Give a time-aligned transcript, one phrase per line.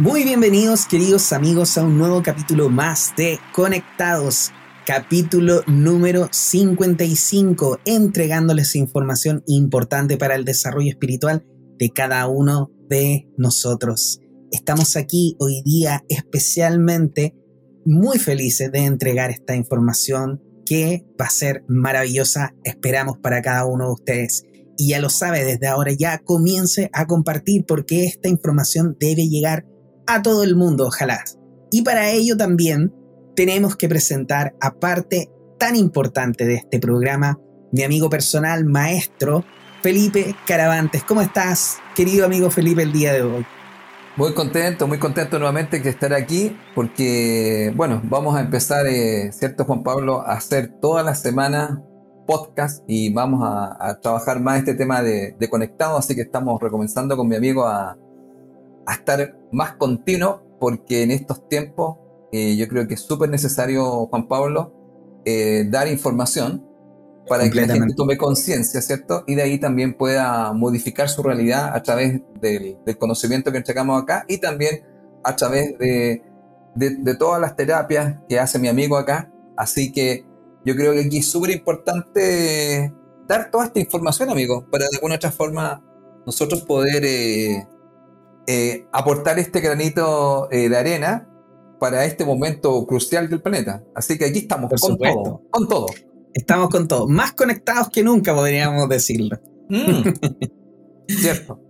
[0.00, 4.52] Muy bienvenidos queridos amigos a un nuevo capítulo más de Conectados,
[4.86, 11.44] capítulo número 55, entregándoles información importante para el desarrollo espiritual
[11.80, 14.20] de cada uno de nosotros.
[14.52, 17.34] Estamos aquí hoy día especialmente
[17.84, 23.86] muy felices de entregar esta información que va a ser maravillosa, esperamos para cada uno
[23.86, 24.44] de ustedes.
[24.76, 29.64] Y ya lo sabe, desde ahora ya comience a compartir porque esta información debe llegar
[30.08, 31.22] a todo el mundo, ojalá.
[31.70, 32.92] Y para ello también
[33.36, 37.38] tenemos que presentar, aparte tan importante de este programa,
[37.70, 39.44] mi amigo personal, maestro
[39.82, 41.04] Felipe Caravantes.
[41.04, 43.46] ¿Cómo estás, querido amigo Felipe, el día de hoy?
[44.16, 49.64] Muy contento, muy contento nuevamente de estar aquí, porque, bueno, vamos a empezar, eh, ¿cierto,
[49.64, 51.78] Juan Pablo?, a hacer todas las semanas
[52.26, 57.16] podcast y vamos a, trabajar más este tema de, de conectado, así que estamos recomenzando
[57.16, 57.96] con mi amigo a,
[58.86, 61.98] a estar más continuo, porque en estos tiempos
[62.32, 64.74] eh, yo creo que es súper necesario, Juan Pablo,
[65.24, 66.64] eh, dar información
[67.28, 69.24] para que la gente tome conciencia, ¿cierto?
[69.26, 74.24] Y de ahí también pueda modificar su realidad a través del, conocimiento que entregamos acá
[74.28, 74.82] y también
[75.24, 76.22] a través de,
[76.74, 79.30] de, todas las terapias que hace mi amigo acá.
[79.56, 80.24] Así que
[80.64, 82.92] yo creo que aquí es súper importante
[83.26, 85.84] dar toda esta información, amigo, para de alguna otra forma
[86.24, 87.66] nosotros poder eh,
[88.50, 91.28] eh, aportar este granito eh, de arena
[91.78, 93.84] para este momento crucial del planeta.
[93.94, 95.86] Así que aquí estamos con todo, con todo.
[96.32, 99.38] Estamos con todo, más conectados que nunca podríamos decirlo.
[99.68, 100.00] Mm.
[101.08, 101.60] Cierto.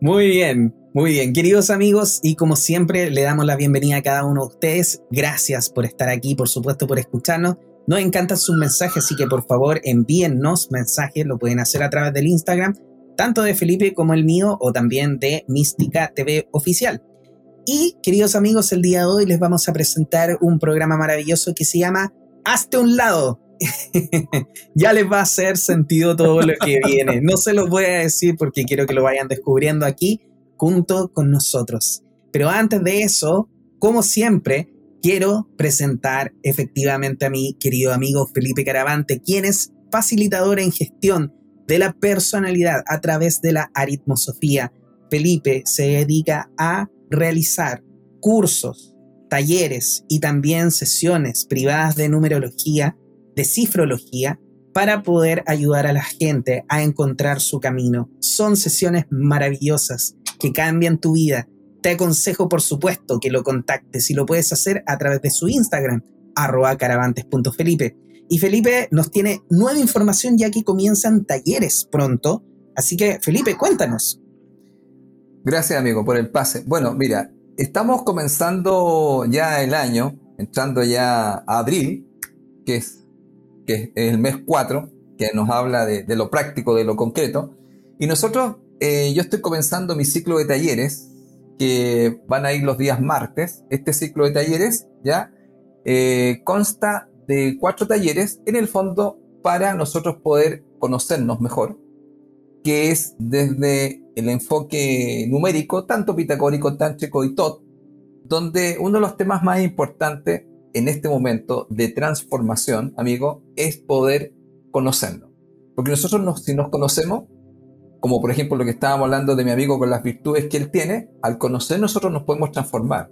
[0.00, 4.24] Muy bien, muy bien, queridos amigos, y como siempre le damos la bienvenida a cada
[4.24, 5.02] uno de ustedes.
[5.10, 7.56] Gracias por estar aquí, por supuesto, por escucharnos.
[7.86, 12.14] Nos encantan sus mensajes, así que por favor envíennos mensajes, lo pueden hacer a través
[12.14, 12.74] del Instagram
[13.16, 17.02] tanto de Felipe como el mío o también de Mística TV Oficial.
[17.64, 21.64] Y queridos amigos, el día de hoy les vamos a presentar un programa maravilloso que
[21.64, 22.12] se llama
[22.44, 23.40] Hazte un lado.
[24.74, 27.20] ya les va a hacer sentido todo lo que viene.
[27.20, 30.20] No se los voy a decir porque quiero que lo vayan descubriendo aquí
[30.56, 32.04] junto con nosotros.
[32.30, 33.48] Pero antes de eso,
[33.80, 34.68] como siempre,
[35.02, 41.32] quiero presentar efectivamente a mi querido amigo Felipe Caravante, quien es facilitador en gestión
[41.66, 44.72] de la personalidad a través de la aritmosofía.
[45.10, 47.82] Felipe se dedica a realizar
[48.20, 48.94] cursos,
[49.28, 52.96] talleres y también sesiones privadas de numerología,
[53.34, 54.40] de cifrología,
[54.72, 58.10] para poder ayudar a la gente a encontrar su camino.
[58.20, 61.48] Son sesiones maravillosas que cambian tu vida.
[61.80, 65.48] Te aconsejo, por supuesto, que lo contactes y lo puedes hacer a través de su
[65.48, 66.02] Instagram,
[66.34, 67.96] arroba caravantes.felipe.
[68.28, 72.44] Y Felipe nos tiene nueva información ya que comienzan talleres pronto.
[72.74, 74.20] Así que, Felipe, cuéntanos.
[75.44, 76.64] Gracias, amigo, por el pase.
[76.66, 82.08] Bueno, mira, estamos comenzando ya el año, entrando ya a abril,
[82.64, 83.04] que es,
[83.66, 87.56] que es el mes 4, que nos habla de, lo práctico, de lo concreto.
[87.98, 91.12] Y nosotros, eh, yo estoy comenzando mi ciclo de talleres,
[91.58, 93.64] que van a ir los días martes.
[93.70, 95.32] Este ciclo de talleres ya
[95.84, 101.78] eh, consta de cuatro talleres, en el fondo para nosotros poder conocernos mejor,
[102.64, 107.62] que es desde el enfoque numérico, tanto pitagórico, tántrico y tot,
[108.24, 114.34] donde uno de los temas más importantes en este momento de transformación, amigo, es poder
[114.70, 115.30] conocernos.
[115.74, 117.24] Porque nosotros si nos conocemos,
[118.00, 120.70] como por ejemplo lo que estábamos hablando de mi amigo con las virtudes que él
[120.70, 123.10] tiene, al conocer nosotros nos podemos transformar.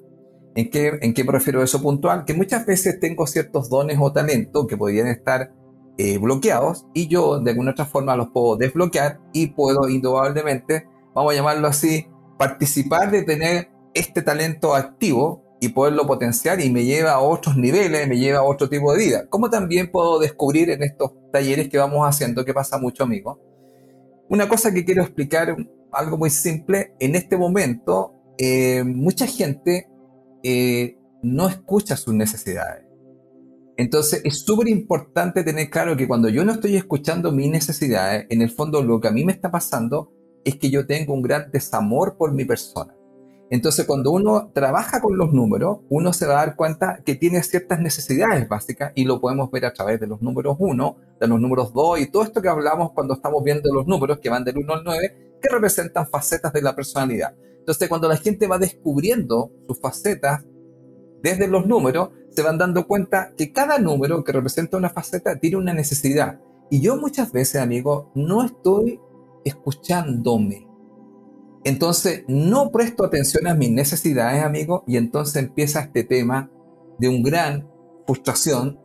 [0.56, 2.24] ¿En qué, ¿En qué me refiero a eso puntual?
[2.24, 5.52] Que muchas veces tengo ciertos dones o talentos que podrían estar
[5.96, 11.32] eh, bloqueados y yo de alguna otra forma los puedo desbloquear y puedo indudablemente, vamos
[11.32, 17.12] a llamarlo así, participar de tener este talento activo y poderlo potenciar y me lleva
[17.12, 19.26] a otros niveles, me lleva a otro tipo de vida.
[19.28, 23.40] Como también puedo descubrir en estos talleres que vamos haciendo, que pasa mucho, amigo.
[24.28, 25.56] Una cosa que quiero explicar,
[25.92, 29.88] algo muy simple, en este momento eh, mucha gente
[30.44, 32.84] eh, no escucha sus necesidades.
[33.76, 38.42] Entonces es súper importante tener claro que cuando yo no estoy escuchando mis necesidades, en
[38.42, 40.12] el fondo lo que a mí me está pasando
[40.44, 42.94] es que yo tengo un gran desamor por mi persona.
[43.50, 47.42] Entonces cuando uno trabaja con los números, uno se va a dar cuenta que tiene
[47.42, 51.40] ciertas necesidades básicas y lo podemos ver a través de los números 1, de los
[51.40, 54.58] números 2 y todo esto que hablamos cuando estamos viendo los números que van del
[54.58, 57.34] 1 al 9, que representan facetas de la personalidad.
[57.64, 60.44] Entonces, cuando la gente va descubriendo sus facetas
[61.22, 65.56] desde los números, se van dando cuenta que cada número que representa una faceta tiene
[65.56, 66.40] una necesidad.
[66.68, 69.00] Y yo muchas veces, amigo, no estoy
[69.46, 70.68] escuchándome.
[71.64, 76.50] Entonces, no presto atención a mis necesidades, amigo, y entonces empieza este tema
[76.98, 77.66] de un gran
[78.06, 78.78] frustración,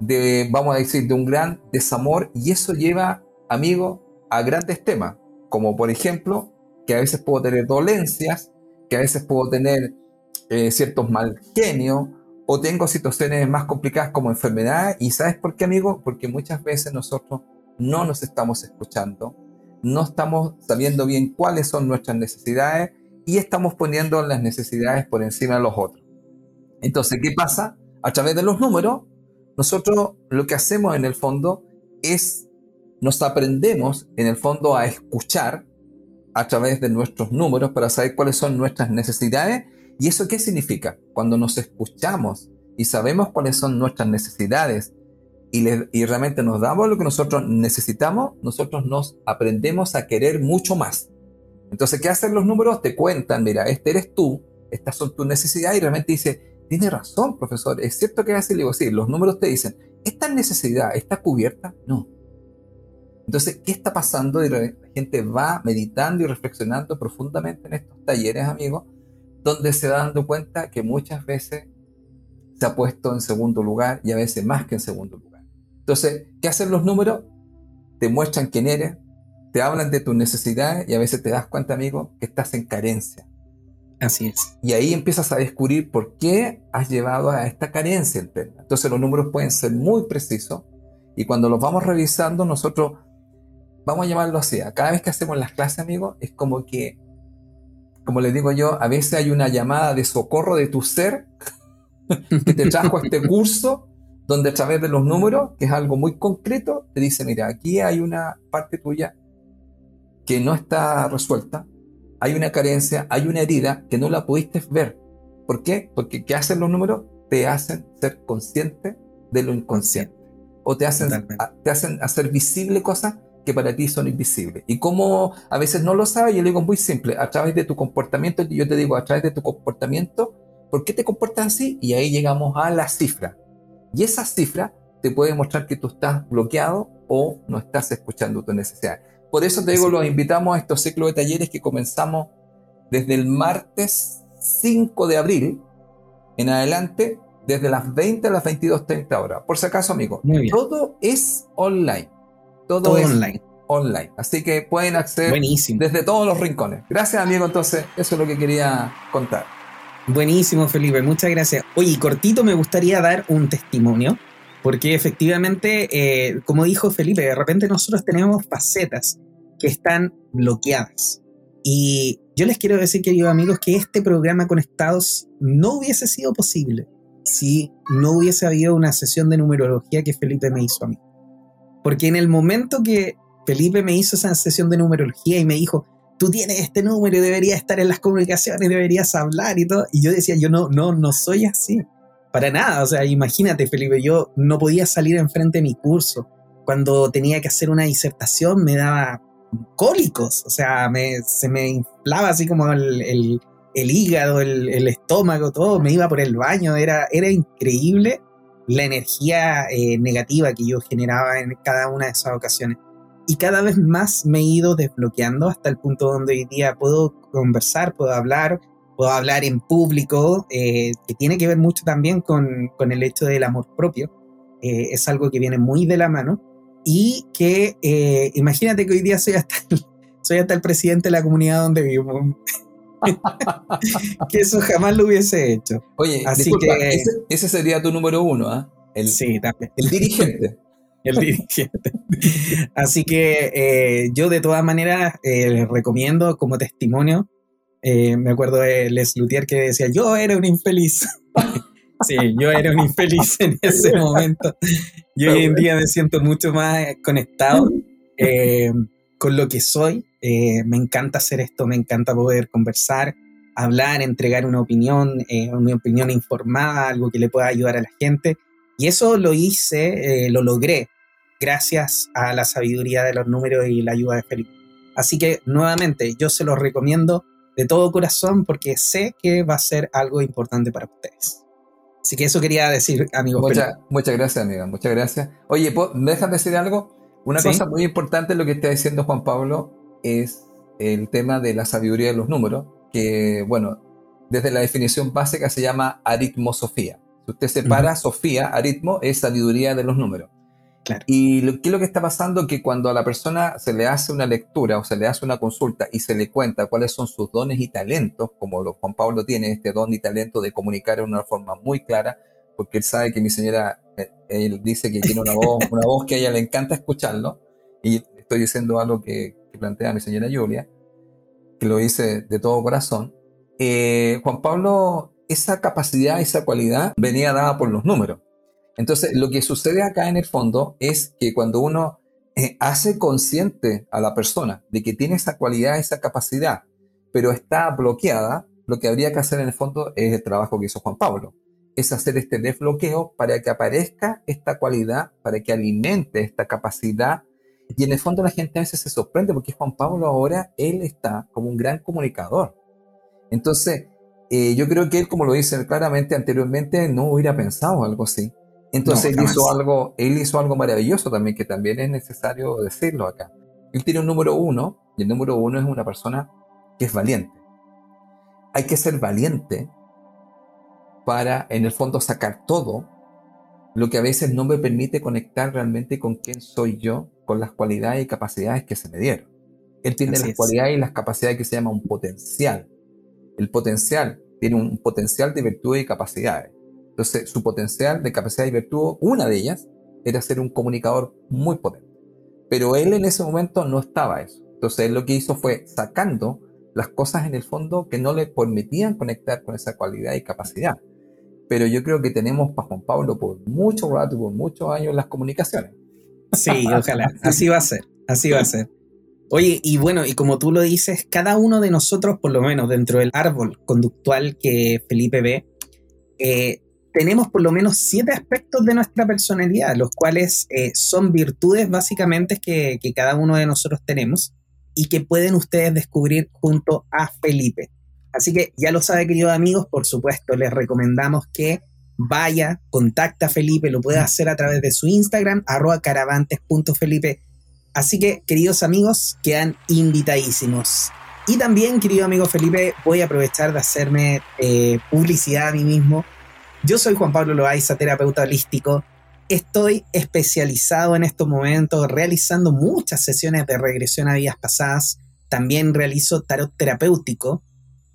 [0.00, 5.16] de, vamos a decir, de un gran desamor, y eso lleva, amigo, a grandes temas,
[5.50, 6.53] como por ejemplo,
[6.86, 8.50] que a veces puedo tener dolencias,
[8.88, 9.94] que a veces puedo tener
[10.50, 12.08] eh, ciertos mal genios,
[12.46, 16.02] o tengo situaciones más complicadas como enfermedad, y ¿sabes por qué, amigo?
[16.04, 17.40] Porque muchas veces nosotros
[17.78, 19.34] no nos estamos escuchando,
[19.82, 22.92] no estamos sabiendo bien cuáles son nuestras necesidades
[23.26, 26.04] y estamos poniendo las necesidades por encima de los otros.
[26.82, 27.76] Entonces, ¿qué pasa?
[28.02, 29.02] A través de los números,
[29.56, 31.64] nosotros lo que hacemos en el fondo
[32.02, 32.48] es,
[33.00, 35.64] nos aprendemos en el fondo a escuchar
[36.34, 39.64] a través de nuestros números para saber cuáles son nuestras necesidades.
[39.98, 40.98] ¿Y eso qué significa?
[41.12, 44.92] Cuando nos escuchamos y sabemos cuáles son nuestras necesidades
[45.52, 51.10] y, realmente nos damos lo que nosotros necesitamos, nosotros nos aprendemos a querer mucho más.
[51.70, 52.82] Entonces, ¿qué hacen los números?
[52.82, 54.42] Te cuentan, mira, este eres tú,
[54.72, 58.58] estas son tus necesidades y realmente dice, tiene razón, profesor, es cierto que hace, le
[58.58, 61.72] digo, sí, los números te dicen, ¿esta necesidad está cubierta?
[61.86, 62.08] No.
[63.26, 64.44] Entonces, ¿qué está pasando?
[64.44, 68.84] Y la gente va meditando y reflexionando profundamente en estos talleres, amigos,
[69.42, 71.66] donde se va dando cuenta que muchas veces
[72.58, 75.42] se ha puesto en segundo lugar y a veces más que en segundo lugar.
[75.80, 77.24] Entonces, ¿qué hacen los números?
[77.98, 78.96] Te muestran quién eres,
[79.52, 82.64] te hablan de tus necesidades y a veces te das cuenta, amigo, que estás en
[82.64, 83.26] carencia.
[84.00, 84.58] Así es.
[84.62, 88.62] Y ahí empiezas a descubrir por qué has llevado a esta carencia interna.
[88.62, 90.62] Entonces los números pueden ser muy precisos
[91.16, 92.98] y cuando los vamos revisando nosotros,
[93.84, 96.98] vamos a llamarlo así, cada vez que hacemos las clases, amigo, es como que,
[98.04, 101.26] como les digo yo, a veces hay una llamada de socorro de tu ser
[102.44, 103.88] que te trajo a este curso
[104.26, 107.80] donde a través de los números, que es algo muy concreto, te dice, mira, aquí
[107.80, 109.14] hay una parte tuya
[110.24, 111.66] que no está resuelta,
[112.20, 114.98] hay una carencia, hay una herida que no la pudiste ver.
[115.46, 115.90] ¿Por qué?
[115.94, 117.02] Porque ¿qué hacen los números?
[117.28, 118.96] Te hacen ser consciente
[119.30, 120.14] de lo inconsciente.
[120.62, 121.10] O te hacen,
[121.62, 124.64] te hacen hacer visible cosas que para ti son invisibles.
[124.66, 127.64] Y como a veces no lo sabes, yo le digo muy simple, a través de
[127.64, 130.34] tu comportamiento, yo te digo, a través de tu comportamiento,
[130.70, 131.78] ¿por qué te comportas así?
[131.80, 133.36] Y ahí llegamos a la cifra.
[133.92, 138.52] Y esa cifra te puede mostrar que tú estás bloqueado o no estás escuchando tu
[138.52, 139.00] necesidad.
[139.30, 142.28] Por eso te digo, los invitamos a estos ciclos de talleres que comenzamos
[142.90, 145.60] desde el martes 5 de abril
[146.36, 149.42] en adelante, desde las 20 a las 22.30 horas.
[149.46, 152.08] Por si acaso, amigo, todo es online.
[152.68, 153.42] Todo, es online.
[153.66, 154.12] online.
[154.16, 155.32] Así que pueden acceder
[155.78, 156.84] desde todos los rincones.
[156.88, 157.44] Gracias, amigo.
[157.44, 159.46] Entonces, eso es lo que quería contar.
[160.06, 161.64] Buenísimo, Felipe, muchas gracias.
[161.76, 164.18] Oye, cortito me gustaría dar un testimonio,
[164.62, 169.18] porque efectivamente, eh, como dijo Felipe, de repente nosotros tenemos facetas
[169.58, 171.22] que están bloqueadas.
[171.62, 176.86] Y yo les quiero decir, queridos amigos, que este programa Conectados no hubiese sido posible
[177.24, 180.98] si no hubiese habido una sesión de numerología que Felipe me hizo a mí.
[181.84, 185.86] Porque en el momento que Felipe me hizo esa sesión de numerología y me dijo,
[186.18, 189.84] tú tienes este número y deberías estar en las comunicaciones, deberías hablar y todo.
[189.92, 191.82] Y yo decía, yo no, no, no soy así.
[192.32, 192.82] Para nada.
[192.82, 196.26] O sea, imagínate, Felipe, yo no podía salir enfrente de mi curso.
[196.64, 199.20] Cuando tenía que hacer una disertación me daba
[199.76, 200.42] cólicos.
[200.46, 200.90] O sea,
[201.26, 203.40] se me inflaba así como el
[203.74, 205.80] hígado, el, el, estómago, todo.
[205.80, 206.76] Me iba por el baño.
[206.76, 208.22] Era, era increíble
[208.66, 212.78] la energía eh, negativa que yo generaba en cada una de esas ocasiones
[213.26, 217.14] y cada vez más me he ido desbloqueando hasta el punto donde hoy día puedo
[217.30, 218.60] conversar, puedo hablar,
[218.96, 223.24] puedo hablar en público, eh, que tiene que ver mucho también con, con el hecho
[223.24, 224.12] del amor propio.
[224.60, 226.40] Eh, es algo que viene muy de la mano
[226.84, 229.80] y que eh, imagínate que hoy día soy hasta, el,
[230.22, 232.38] soy hasta el presidente de la comunidad donde vivo.
[234.28, 235.82] que eso jamás lo hubiese hecho.
[235.96, 238.70] Oye, Así que, ese, sería tu número uno, ¿ah?
[238.94, 239.72] El, sí, también.
[239.76, 240.56] El dirigente.
[241.04, 241.92] el dirigente.
[242.74, 247.28] Así que eh, yo de todas maneras eh, recomiendo como testimonio,
[247.82, 251.06] eh, me acuerdo de Les Luthier que decía, yo era un infeliz.
[252.06, 254.56] sí, yo era un infeliz en ese momento.
[255.16, 257.70] Y hoy en día me siento mucho más conectado
[259.24, 260.04] con lo que soy.
[260.20, 263.14] me encanta hacer esto, me encanta poder conversar,
[263.56, 268.36] hablar, entregar una opinión, una opinión informada, algo que le pueda ayudar a la gente.
[268.76, 270.90] Y eso lo hice, lo logré
[271.40, 274.50] gracias a la sabiduría de los números y la ayuda de Felipe.
[274.94, 277.24] Así que nuevamente yo se los recomiendo
[277.56, 281.42] de todo corazón porque sé que va a ser algo importante para ustedes.
[282.02, 283.40] Así que eso quería decir, amigos.
[283.40, 284.66] Muchas, muchas gracias, amiga.
[284.66, 285.30] Muchas gracias.
[285.48, 286.94] Oye, ¿me dejan decir algo?
[287.24, 290.44] Una cosa muy importante lo que está diciendo Juan Pablo es
[290.78, 293.80] el tema de la sabiduría de los números, que, bueno,
[294.30, 297.00] desde la definición básica se llama aritmosofía.
[297.24, 300.30] Si usted separa Sofía, aritmo, es sabiduría de los números.
[301.06, 302.46] Y lo, ¿qué es lo que está pasando?
[302.46, 305.38] Que cuando a la persona se le hace una lectura o se le hace una
[305.38, 309.24] consulta y se le cuenta cuáles son sus dones y talentos, como lo, Juan Pablo
[309.24, 312.18] tiene este don y talento de comunicar de una forma muy clara,
[312.56, 313.80] porque él sabe que mi señora,
[314.28, 317.40] él dice que tiene una voz, una voz que a ella le encanta escucharlo,
[317.82, 320.68] y estoy diciendo algo que, plantea mi señora Julia,
[321.60, 323.14] que lo dice de todo corazón.
[323.60, 328.18] Eh, Juan Pablo, esa capacidad, esa cualidad venía dada por los números.
[328.76, 332.00] Entonces, lo que sucede acá en el fondo es que cuando uno
[332.34, 336.64] eh, hace consciente a la persona de que tiene esa cualidad, esa capacidad,
[337.12, 340.66] pero está bloqueada, lo que habría que hacer en el fondo es el trabajo que
[340.66, 341.34] hizo Juan Pablo.
[341.76, 347.22] Es hacer este desbloqueo para que aparezca esta cualidad, para que alimente esta capacidad.
[347.76, 350.82] Y en el fondo la gente a veces se sorprende porque Juan Pablo ahora, él
[350.82, 352.54] está como un gran comunicador.
[353.30, 353.86] Entonces,
[354.30, 358.32] eh, yo creo que él, como lo dice claramente anteriormente, no hubiera pensado algo así.
[358.72, 363.30] Entonces él, hizo algo, él hizo algo maravilloso también, que también es necesario decirlo acá.
[363.72, 366.30] Él tiene un número uno, y el número uno es una persona
[366.78, 367.38] que es valiente.
[368.52, 369.68] Hay que ser valiente
[371.04, 372.88] para, en el fondo, sacar todo
[373.74, 377.52] lo que a veces no me permite conectar realmente con quién soy yo, con las
[377.52, 379.28] cualidades y capacidades que se me dieron.
[379.82, 382.68] Él tiene las cualidades y las capacidades que se llama un potencial.
[383.36, 386.52] El potencial tiene un potencial de virtudes y capacidades.
[386.90, 389.68] Entonces, su potencial de capacidad y virtud, una de ellas,
[390.04, 391.88] era ser un comunicador muy potente.
[392.48, 394.42] Pero él en ese momento no estaba eso.
[394.54, 396.40] Entonces, él lo que hizo fue sacando
[396.74, 400.76] las cosas en el fondo que no le permitían conectar con esa cualidad y capacidad.
[401.48, 405.06] Pero yo creo que tenemos para Juan Pablo por mucho rato, por muchos años las
[405.06, 405.72] comunicaciones.
[406.32, 407.12] Sí, ojalá.
[407.22, 407.80] Así va a ser.
[408.08, 408.68] Así va a ser.
[409.30, 412.68] Oye, y bueno, y como tú lo dices, cada uno de nosotros, por lo menos
[412.68, 415.46] dentro del árbol conductual que Felipe ve,
[416.18, 416.60] eh,
[416.92, 422.38] tenemos por lo menos siete aspectos de nuestra personalidad, los cuales eh, son virtudes básicamente
[422.40, 424.32] que, cada uno de nosotros tenemos
[424.76, 427.70] y que pueden ustedes descubrir junto a Felipe.
[428.14, 431.60] Así que ya lo sabe, queridos amigos, por supuesto, les recomendamos que
[431.96, 437.22] vaya, contacta a Felipe, lo puede hacer a través de su Instagram, arroba caravantes.felipe.
[437.72, 440.90] Así que, queridos amigos, quedan invitadísimos.
[441.26, 446.04] Y también, querido amigo Felipe, voy a aprovechar de hacerme eh, publicidad a mí mismo
[446.66, 448.82] yo soy Juan Pablo Loaiza, terapeuta holístico.
[449.28, 454.98] Estoy especializado en estos momentos realizando muchas sesiones de regresión a vidas pasadas.
[455.28, 457.42] También realizo tarot terapéutico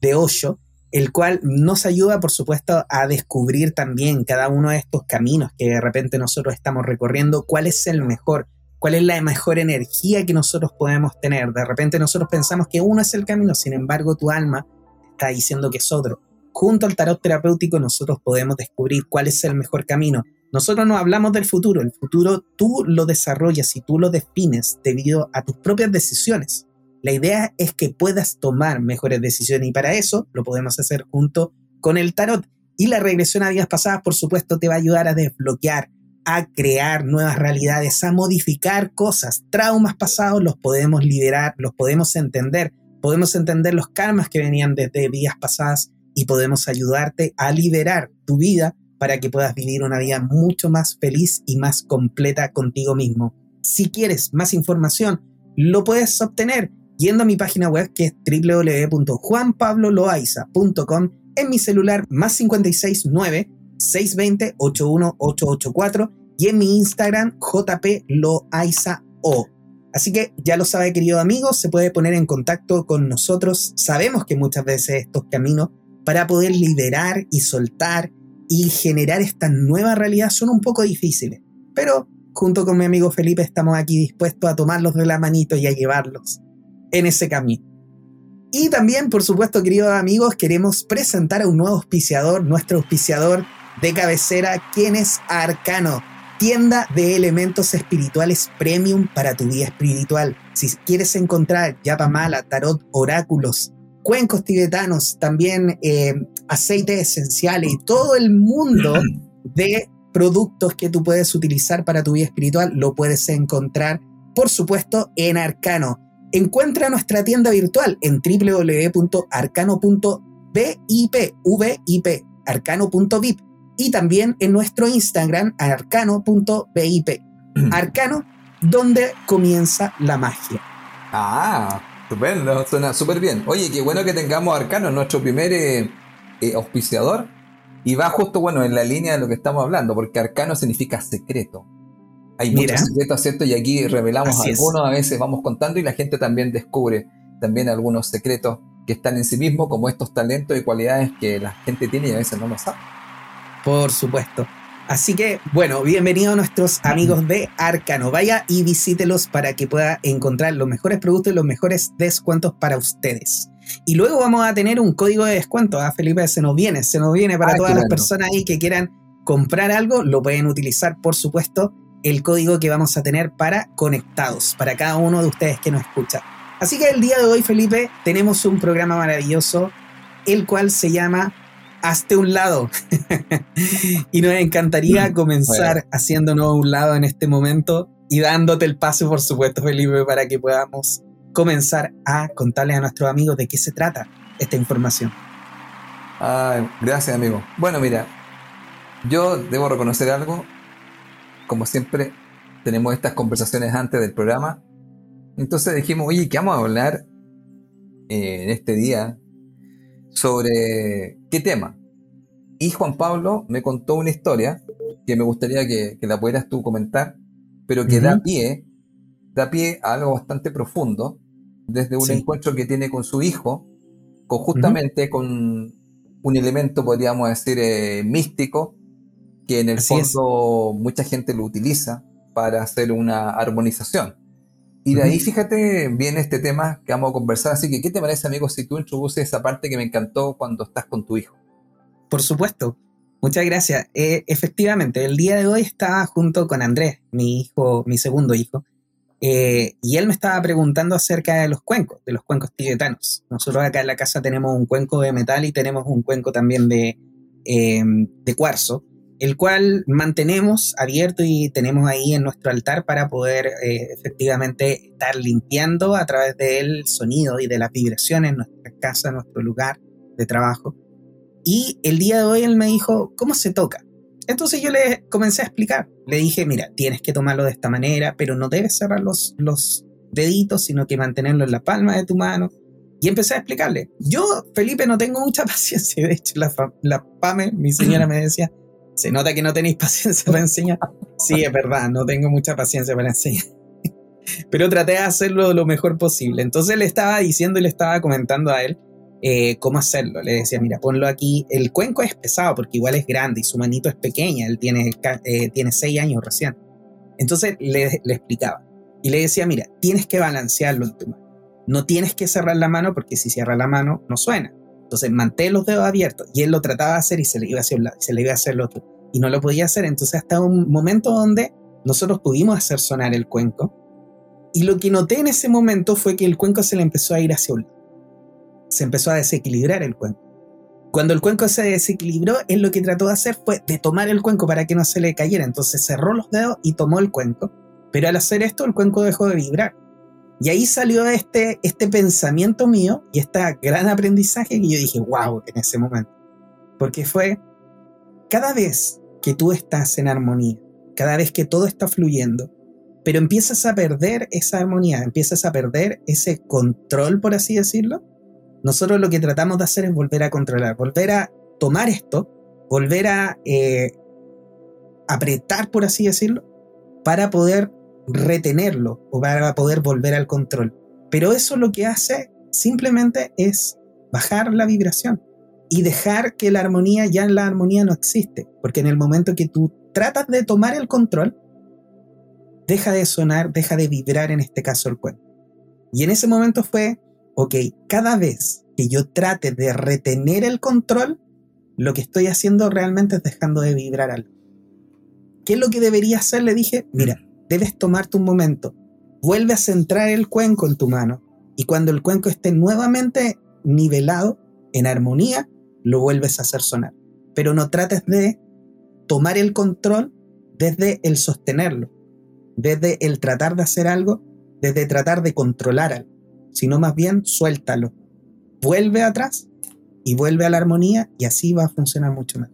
[0.01, 0.60] de Osho,
[0.91, 5.70] el cual nos ayuda, por supuesto, a descubrir también cada uno de estos caminos que
[5.70, 8.48] de repente nosotros estamos recorriendo, cuál es el mejor,
[8.79, 11.51] cuál es la mejor energía que nosotros podemos tener.
[11.51, 14.65] De repente nosotros pensamos que uno es el camino, sin embargo tu alma
[15.12, 16.22] está diciendo que es otro
[16.60, 20.24] junto al tarot terapéutico nosotros podemos descubrir cuál es el mejor camino.
[20.51, 25.29] Nosotros no hablamos del futuro, el futuro tú lo desarrollas y tú lo defines debido
[25.32, 26.65] a tus propias decisiones.
[27.01, 31.53] La idea es que puedas tomar mejores decisiones y para eso lo podemos hacer junto
[31.79, 32.46] con el tarot.
[32.77, 35.89] Y la regresión a vidas pasadas, por supuesto, te va a ayudar a desbloquear,
[36.25, 39.44] a crear nuevas realidades, a modificar cosas.
[39.50, 45.10] Traumas pasados los podemos liberar, los podemos entender, podemos entender los karmas que venían desde
[45.10, 50.20] vidas pasadas y podemos ayudarte a liberar tu vida para que puedas vivir una vida
[50.20, 53.34] mucho más feliz y más completa contigo mismo.
[53.62, 55.22] Si quieres más información,
[55.56, 62.38] lo puedes obtener yendo a mi página web que es www.juanpabloloaiza.com en mi celular más
[62.38, 69.48] 569 620 81884 y en mi Instagram jploaizao.
[69.91, 73.74] Así que ya lo sabe, querido amigo, se puede poner en contacto con nosotros.
[73.75, 75.70] Sabemos que muchas veces estos caminos
[76.06, 78.12] para poder liderar y soltar
[78.48, 81.41] y generar esta nueva realidad son un poco difíciles.
[81.74, 85.65] Pero junto con mi amigo Felipe estamos aquí dispuestos a tomarlos de la manito y
[85.65, 86.41] a llevarlos
[86.91, 87.63] en ese camino.
[88.51, 93.46] Y también, por supuesto, queridos amigos, queremos presentar a un nuevo auspiciador, nuestro auspiciador
[93.81, 96.01] de cabecera, quien es Arcano,
[96.39, 100.36] tienda de elementos espirituales premium para tu vida espiritual.
[100.53, 101.77] Si quieres encontrar
[102.10, 103.72] Mala, tarot, oráculos,
[104.03, 106.15] cuencos tibetanos, también eh,
[106.48, 108.93] aceites esenciales y todo el mundo
[109.43, 114.01] de productos que tú puedes utilizar para tu vida espiritual lo puedes encontrar,
[114.34, 116.00] por supuesto, en Arcano.
[116.32, 119.26] Encuentra nuestra tienda virtual en www.arcano.vip,
[122.46, 123.40] arcano.vip
[123.78, 127.10] y también en nuestro Instagram arcano.vip.
[127.72, 128.26] Arcano,
[128.62, 130.62] donde comienza la magia.
[131.12, 133.44] Ah, Estupendo, suena súper bien.
[133.46, 135.92] Oye, qué bueno que tengamos a Arcano, nuestro primer eh,
[136.42, 137.28] eh, auspiciador.
[137.84, 141.02] Y va justo, bueno, en la línea de lo que estamos hablando, porque arcano significa
[141.02, 141.66] secreto.
[142.39, 143.43] Hay muchos secretos, ¿cierto?
[143.43, 147.05] Y aquí revelamos algunos, a veces vamos contando y la gente también descubre
[147.41, 151.51] también algunos secretos que están en sí mismo, como estos talentos y cualidades que la
[151.51, 152.77] gente tiene y a veces no lo sabe.
[153.65, 154.48] Por supuesto.
[154.88, 158.10] Así que, bueno, bienvenidos a nuestros amigos de Arcano.
[158.10, 162.77] Vaya y visítelos para que pueda encontrar los mejores productos y los mejores descuentos para
[162.77, 163.50] ustedes.
[163.86, 165.79] Y luego vamos a tener un código de descuento.
[165.79, 166.27] ¿ah, Felipe?
[166.29, 168.89] Se nos viene, se nos viene para todas las personas ahí que quieran
[169.25, 170.03] comprar algo.
[170.03, 174.98] Lo pueden utilizar, por supuesto, el código que vamos a tener para conectados, para cada
[174.98, 176.22] uno de ustedes que nos escucha.
[176.60, 179.72] Así que el día de hoy, Felipe, tenemos un programa maravilloso,
[180.25, 181.34] el cual se llama
[181.82, 182.70] Hazte un lado.
[184.12, 189.22] y nos encantaría comenzar haciéndonos un lado en este momento y dándote el paso, por
[189.22, 191.01] supuesto, Felipe, para que podamos
[191.32, 194.08] comenzar a contarles a nuestros amigos de qué se trata
[194.39, 195.13] esta información.
[196.82, 197.44] gracias, amigo.
[197.58, 198.06] Bueno, mira,
[199.08, 200.44] yo debo reconocer algo.
[201.50, 202.13] Como siempre,
[202.63, 204.63] tenemos estas conversaciones antes del programa.
[205.36, 207.08] Entonces dijimos, oye, ¿qué vamos a hablar
[208.08, 209.18] eh, en este día
[210.12, 211.75] sobre qué tema?
[212.60, 214.62] Y Juan Pablo me contó una historia
[215.08, 217.15] que me gustaría que, la pudieras tú comentar,
[217.65, 218.68] pero que da pie,
[219.34, 221.18] da pie a algo bastante profundo
[221.68, 223.68] desde un encuentro que tiene con su hijo,
[224.27, 225.74] con justamente con
[226.22, 228.75] un elemento, podríamos decir, eh, místico,
[229.50, 232.03] que en el fondo mucha gente lo utiliza
[232.36, 234.15] para hacer una armonización.
[234.86, 237.53] Y de ahí, fíjate, viene este tema que vamos a conversar.
[237.53, 240.65] Así que, ¿qué te parece, amigo, si tú introduces esa parte que me encantó cuando
[240.65, 241.36] estás con tu hijo?
[242.12, 242.77] Por supuesto.
[243.24, 243.88] Muchas gracias.
[243.96, 248.63] Eh, efectivamente, el día de hoy estaba junto con Andrés, mi hijo, mi segundo hijo,
[249.20, 253.25] eh, y él me estaba preguntando acerca de los cuencos, de los cuencos tibetanos.
[253.32, 256.70] Nosotros acá en la casa tenemos un cuenco de metal y tenemos un cuenco también
[256.70, 257.00] de,
[257.46, 258.84] eh, de cuarzo,
[259.19, 265.15] el cual mantenemos abierto y tenemos ahí en nuestro altar para poder eh, efectivamente estar
[265.15, 269.79] limpiando a través del sonido y de las vibraciones en nuestra casa, en nuestro lugar
[270.17, 270.75] de trabajo.
[271.43, 273.84] Y el día de hoy él me dijo, ¿cómo se toca?
[274.27, 275.89] Entonces yo le comencé a explicar.
[276.08, 279.86] Le dije, mira, tienes que tomarlo de esta manera, pero no debes cerrar los, los
[280.12, 282.49] deditos, sino que mantenerlo en la palma de tu mano.
[283.01, 283.89] Y empecé a explicarle.
[283.99, 286.08] Yo, Felipe, no tengo mucha paciencia.
[286.08, 286.53] De hecho, la,
[286.84, 288.51] la PAME, mi señora me decía,
[289.00, 290.80] se nota que no tenéis paciencia para enseñar.
[291.18, 293.46] Sí, es verdad, no tengo mucha paciencia para enseñar.
[294.52, 296.42] Pero traté de hacerlo lo mejor posible.
[296.42, 298.78] Entonces le estaba diciendo y le estaba comentando a él
[299.22, 300.22] eh, cómo hacerlo.
[300.22, 301.46] Le decía, mira, ponlo aquí.
[301.50, 304.48] El cuenco es pesado porque igual es grande y su manito es pequeña.
[304.48, 304.92] Él tiene,
[305.24, 306.56] eh, tiene seis años recién.
[307.18, 308.64] Entonces le, explicaba.
[309.02, 311.30] Y le decía, mira, tienes que balancearlo en tu mano.
[311.68, 314.54] No tienes que cerrar la mano porque si cierra la mano no suena.
[314.89, 316.28] Entonces mantén los dedos abiertos.
[316.34, 318.13] Y él lo trataba de hacer y se le iba hacia un lado y se
[318.13, 318.84] le iba a hacer el otro.
[319.13, 319.86] Y no lo podía hacer.
[319.86, 321.54] Entonces hasta un momento donde
[321.86, 323.73] nosotros pudimos hacer sonar el cuenco.
[324.54, 327.19] Y lo que noté en ese momento fue que el cuenco se le empezó a
[327.19, 327.80] ir hacia un lado
[328.69, 330.21] se empezó a desequilibrar el cuenco.
[330.91, 334.21] Cuando el cuenco se desequilibró, él lo que trató de hacer fue de tomar el
[334.21, 335.43] cuenco para que no se le cayera.
[335.43, 337.52] Entonces cerró los dedos y tomó el cuenco.
[337.91, 339.75] Pero al hacer esto, el cuenco dejó de vibrar.
[340.41, 345.43] Y ahí salió este, este pensamiento mío y este gran aprendizaje que yo dije, wow,
[345.45, 346.12] en ese momento.
[346.78, 347.39] Porque fue,
[348.30, 350.58] cada vez que tú estás en armonía,
[350.95, 352.52] cada vez que todo está fluyendo,
[353.04, 358.04] pero empiezas a perder esa armonía, empiezas a perder ese control, por así decirlo,
[358.63, 362.30] nosotros lo que tratamos de hacer es volver a controlar, volver a tomar esto,
[362.69, 363.91] volver a eh,
[365.08, 366.43] apretar, por así decirlo,
[367.04, 367.71] para poder
[368.13, 370.76] retenerlo o para poder volver al control.
[371.12, 373.78] Pero eso lo que hace simplemente es
[374.12, 375.22] bajar la vibración
[375.69, 379.36] y dejar que la armonía ya en la armonía no existe, porque en el momento
[379.36, 381.38] que tú tratas de tomar el control,
[382.67, 385.22] deja de sonar, deja de vibrar en este caso el cuerpo.
[385.91, 387.00] Y en ese momento fue
[387.41, 387.56] ok,
[387.88, 391.22] cada vez que yo trate de retener el control,
[391.78, 394.30] lo que estoy haciendo realmente es dejando de vibrar algo.
[395.45, 396.43] ¿Qué es lo que debería hacer?
[396.43, 398.76] Le dije, mira, debes tomarte un momento,
[399.22, 401.24] vuelve a centrar el cuenco en tu mano
[401.56, 404.40] y cuando el cuenco esté nuevamente nivelado,
[404.72, 405.50] en armonía,
[405.84, 406.94] lo vuelves a hacer sonar.
[407.34, 408.40] Pero no trates de
[409.08, 410.14] tomar el control
[410.58, 411.90] desde el sostenerlo,
[412.56, 414.22] desde el tratar de hacer algo,
[414.62, 416.20] desde tratar de controlar algo
[416.52, 417.94] sino más bien suéltalo.
[418.62, 419.48] Vuelve atrás
[420.04, 422.50] y vuelve a la armonía y así va a funcionar mucho más.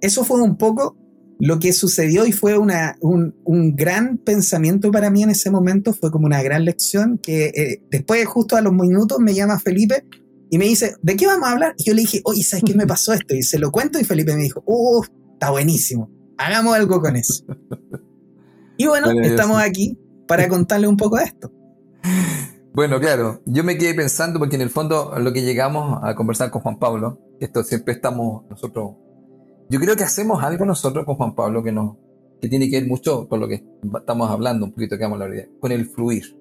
[0.00, 0.96] Eso fue un poco
[1.38, 5.92] lo que sucedió y fue una, un, un, gran pensamiento para mí en ese momento,
[5.92, 10.04] fue como una gran lección, que eh, después justo a los minutos me llama Felipe
[10.50, 11.74] y me dice, ¿de qué vamos a hablar?
[11.76, 13.34] Y yo le dije, oye, ¿sabes qué me pasó esto?
[13.34, 17.44] Y se lo cuento y Felipe me dijo, oh, está buenísimo, hagamos algo con eso.
[18.76, 19.98] Y bueno, estamos aquí
[20.28, 21.52] para contarle un poco de esto.
[22.72, 26.52] Bueno, claro, yo me quedé pensando porque en el fondo lo que llegamos a conversar
[26.52, 28.92] con Juan Pablo, esto siempre estamos nosotros
[29.68, 31.96] yo creo que hacemos algo nosotros con Juan Pablo que, nos,
[32.40, 33.64] que tiene que ver mucho con lo que
[33.98, 36.36] estamos hablando, un poquito que vamos a hablar con el fluir.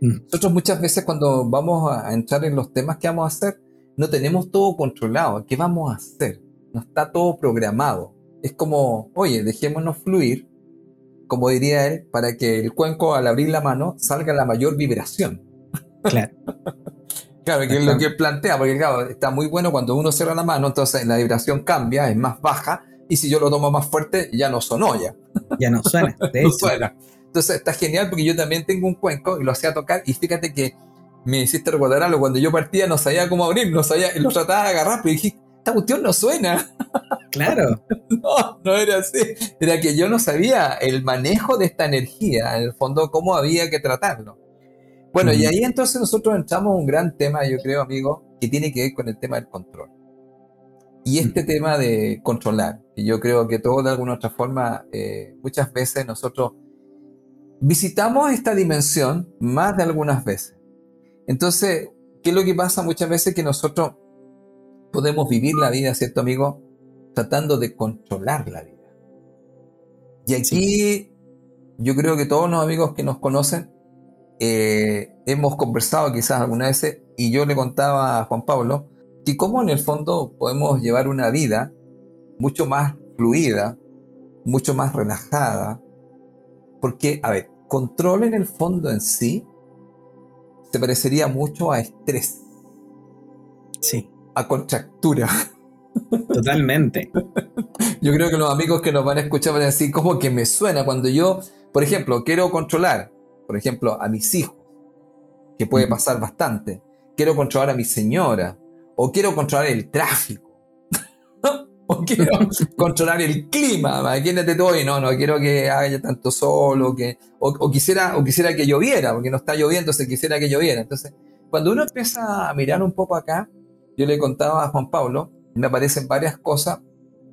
[0.00, 0.24] Mm.
[0.24, 3.60] Nosotros muchas veces cuando vamos a entrar en los temas que vamos a hacer,
[3.96, 5.44] no tenemos todo controlado.
[5.46, 6.42] ¿Qué vamos a hacer?
[6.72, 8.14] No está todo programado.
[8.42, 10.48] Es como, oye, dejémonos fluir,
[11.26, 15.42] como diría él, para que el cuenco al abrir la mano salga la mayor vibración.
[16.02, 16.36] Claro.
[17.46, 20.42] Claro, que es lo que plantea, porque claro, está muy bueno cuando uno cierra la
[20.42, 24.28] mano, entonces la vibración cambia, es más baja, y si yo lo tomo más fuerte,
[24.32, 25.14] ya no sonó ya.
[25.60, 26.96] Ya no suena, no suena.
[27.24, 30.52] Entonces está genial porque yo también tengo un cuenco y lo hacía tocar, y fíjate
[30.52, 30.74] que
[31.24, 34.64] me hiciste recordar algo, cuando yo partía no sabía cómo abrir, no sabía, lo trataba
[34.64, 36.68] de agarrar, pero dije, esta cuestión no suena.
[37.30, 37.84] Claro.
[38.08, 39.18] no, no era así.
[39.60, 43.68] Era que yo no sabía el manejo de esta energía, en el fondo, cómo había
[43.68, 44.38] que tratarlo.
[45.16, 48.70] Bueno, y ahí entonces nosotros entramos a un gran tema, yo creo, amigo, que tiene
[48.70, 49.88] que ver con el tema del control.
[51.06, 55.34] Y este tema de controlar, que yo creo que todo de alguna otra forma, eh,
[55.42, 56.52] muchas veces nosotros
[57.62, 60.58] visitamos esta dimensión más de algunas veces.
[61.26, 61.88] Entonces,
[62.22, 63.34] ¿qué es lo que pasa muchas veces?
[63.34, 63.92] Que nosotros
[64.92, 66.60] podemos vivir la vida, ¿cierto, amigo?
[67.14, 68.92] Tratando de controlar la vida.
[70.26, 71.10] Y aquí
[71.78, 73.74] yo creo que todos los amigos que nos conocen
[74.38, 78.88] eh, hemos conversado quizás alguna vez y yo le contaba a Juan Pablo
[79.24, 81.72] que cómo en el fondo podemos llevar una vida
[82.38, 83.78] mucho más fluida,
[84.44, 85.80] mucho más relajada,
[86.80, 89.46] porque, a ver, control en el fondo en sí
[90.70, 92.42] se parecería mucho a estrés.
[93.80, 94.10] Sí.
[94.34, 95.28] A contractura.
[96.32, 97.10] Totalmente.
[98.02, 100.30] yo creo que los amigos que nos van a escuchar van a decir, como que
[100.30, 101.40] me suena cuando yo,
[101.72, 103.15] por ejemplo, quiero controlar
[103.46, 104.56] por ejemplo, a mis hijos,
[105.58, 106.82] que puede pasar bastante.
[107.16, 108.58] Quiero controlar a mi señora,
[108.96, 110.50] o quiero controlar el tráfico,
[111.86, 112.38] o quiero
[112.76, 117.18] controlar el clima, imagínate todo y no, no quiero que haya tanto sol, o, que,
[117.38, 120.80] o, quisiera, o quisiera que lloviera, porque no está lloviendo, se quisiera que lloviera.
[120.80, 121.14] Entonces,
[121.50, 123.48] cuando uno empieza a mirar un poco acá,
[123.96, 126.80] yo le contaba a Juan Pablo, me aparecen varias cosas,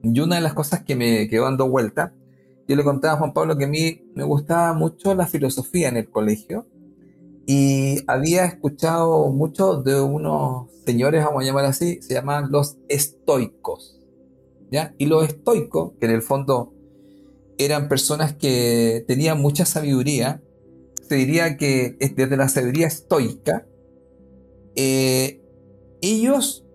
[0.02, 2.13] y una de las cosas que me quedó dando vuelta
[2.73, 5.97] yo le contaba a Juan Pablo que a mí me gustaba mucho la filosofía en
[5.97, 6.65] el colegio
[7.45, 14.01] y había escuchado mucho de unos señores, vamos a llamar así, se llaman los estoicos.
[14.71, 14.95] ¿ya?
[14.97, 16.73] Y los estoicos, que en el fondo
[17.59, 20.41] eran personas que tenían mucha sabiduría,
[21.07, 23.67] se diría que desde la sabiduría estoica,
[24.75, 25.43] eh,
[26.01, 26.65] ellos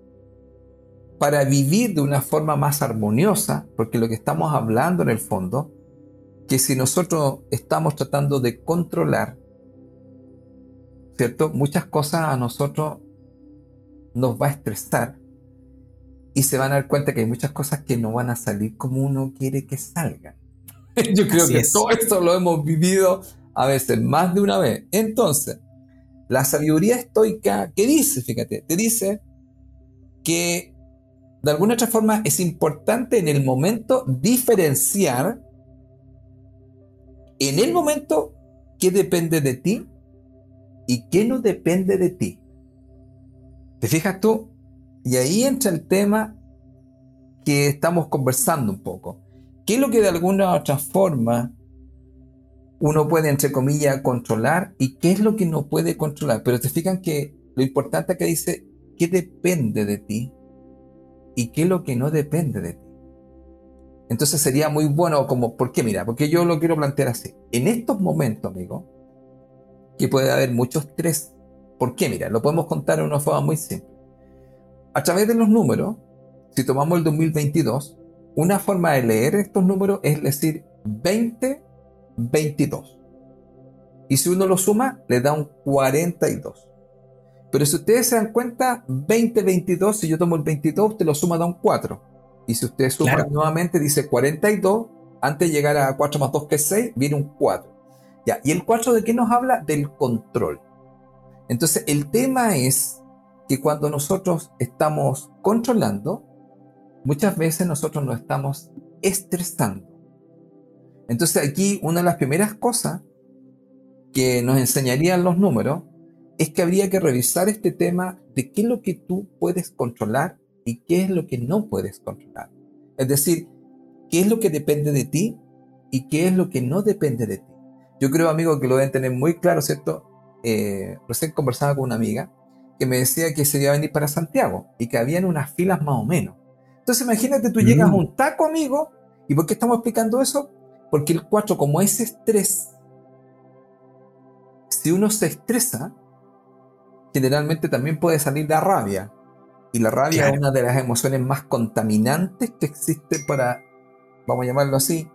[1.18, 5.72] para vivir de una forma más armoniosa, porque lo que estamos hablando en el fondo
[6.48, 9.38] que si nosotros estamos tratando de controlar,
[11.16, 11.50] ¿cierto?
[11.50, 12.98] Muchas cosas a nosotros
[14.14, 15.18] nos va a estresar
[16.32, 18.76] y se van a dar cuenta que hay muchas cosas que no van a salir
[18.76, 20.36] como uno quiere que salgan.
[21.14, 23.22] Yo creo que todo esto lo hemos vivido
[23.54, 24.84] a veces, más de una vez.
[24.90, 25.58] Entonces,
[26.28, 28.22] la sabiduría estoica, ¿qué dice?
[28.22, 29.20] Fíjate, te dice
[30.24, 30.74] que
[31.42, 35.42] de alguna otra forma es importante en el momento diferenciar
[37.38, 38.34] en el momento
[38.78, 39.88] qué depende de ti
[40.86, 42.40] y qué no depende de ti.
[43.80, 44.48] ¿Te fijas tú?
[45.04, 46.36] Y ahí entra el tema
[47.44, 49.20] que estamos conversando un poco.
[49.64, 51.54] ¿Qué es lo que de alguna u otra forma
[52.80, 56.42] uno puede, entre comillas, controlar y qué es lo que no puede controlar?
[56.42, 60.32] Pero te fijan que lo importante que dice qué depende de ti
[61.36, 62.87] y qué es lo que no depende de ti.
[64.08, 65.82] Entonces sería muy bueno ¿por qué?
[65.82, 67.34] Mira, porque yo lo quiero plantear así.
[67.52, 68.86] En estos momentos, amigo,
[69.98, 71.34] que puede haber mucho estrés.
[71.78, 72.08] ¿Por qué?
[72.08, 73.88] Mira, lo podemos contar de una forma muy simple.
[74.94, 75.96] A través de los números,
[76.50, 77.98] si tomamos el 2022,
[78.34, 81.62] una forma de leer estos números es decir 20,
[82.16, 82.98] 22.
[84.08, 86.68] Y si uno lo suma, le da un 42.
[87.50, 91.14] Pero si ustedes se dan cuenta, 20, 22, si yo tomo el 22, te lo
[91.14, 92.00] suma, da un 4.
[92.48, 94.86] Y si usted suma nuevamente, dice 42,
[95.20, 97.70] antes de llegar a 4 más 2 que es 6, viene un 4.
[98.26, 99.60] Ya, ¿y el 4 de qué nos habla?
[99.60, 100.60] Del control.
[101.48, 103.00] Entonces, el tema es
[103.48, 106.24] que cuando nosotros estamos controlando,
[107.04, 108.70] muchas veces nosotros nos estamos
[109.02, 109.86] estresando.
[111.08, 113.00] Entonces aquí una de las primeras cosas
[114.12, 115.84] que nos enseñarían los números
[116.36, 120.38] es que habría que revisar este tema de qué es lo que tú puedes controlar
[120.68, 122.50] y qué es lo que no puedes controlar.
[122.98, 123.48] Es decir,
[124.10, 125.38] qué es lo que depende de ti
[125.90, 127.54] y qué es lo que no depende de ti.
[128.02, 130.04] Yo creo, amigo, que lo deben tener muy claro, ¿cierto?
[130.44, 132.30] Eh, recién conversaba con una amiga
[132.78, 135.80] que me decía que se iba a venir para Santiago y que habían unas filas
[135.80, 136.36] más o menos.
[136.80, 137.96] Entonces imagínate, tú llegas a mm.
[137.96, 138.90] un taco, amigo,
[139.26, 140.50] ¿y por qué estamos explicando eso?
[140.90, 142.74] Porque el 4, como es estrés,
[144.68, 145.94] si uno se estresa,
[147.14, 149.14] generalmente también puede salir la rabia.
[149.72, 153.62] Y la rabia es una de las emociones más contaminantes que existe para,
[154.26, 155.08] vamos a llamarlo así.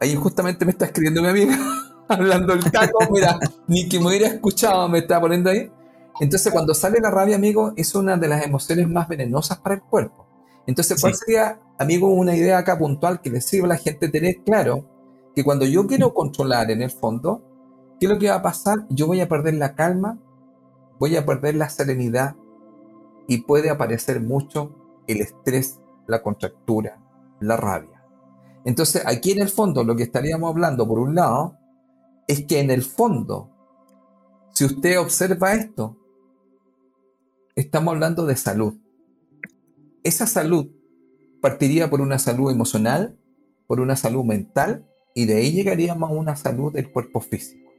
[0.00, 1.58] Ahí justamente me está escribiendo mi amiga,
[2.08, 5.70] hablando el taco, mira, ni que me hubiera escuchado me está poniendo ahí.
[6.20, 9.82] Entonces, cuando sale la rabia, amigo, es una de las emociones más venenosas para el
[9.82, 10.26] cuerpo.
[10.66, 14.42] Entonces, ¿cuál sería, amigo, una idea acá puntual que le sirva a la gente tener
[14.44, 14.84] claro
[15.34, 17.42] que cuando yo quiero controlar en el fondo,
[17.98, 18.86] ¿qué es lo que va a pasar?
[18.90, 20.18] Yo voy a perder la calma,
[20.98, 22.36] voy a perder la serenidad
[23.30, 24.74] y puede aparecer mucho
[25.06, 27.00] el estrés, la contractura,
[27.38, 28.04] la rabia.
[28.64, 31.56] Entonces, aquí en el fondo, lo que estaríamos hablando, por un lado,
[32.26, 33.48] es que en el fondo,
[34.52, 35.96] si usted observa esto,
[37.54, 38.74] estamos hablando de salud.
[40.02, 40.66] Esa salud
[41.40, 43.16] partiría por una salud emocional,
[43.68, 47.70] por una salud mental, y de ahí llegaríamos a una salud del cuerpo físico.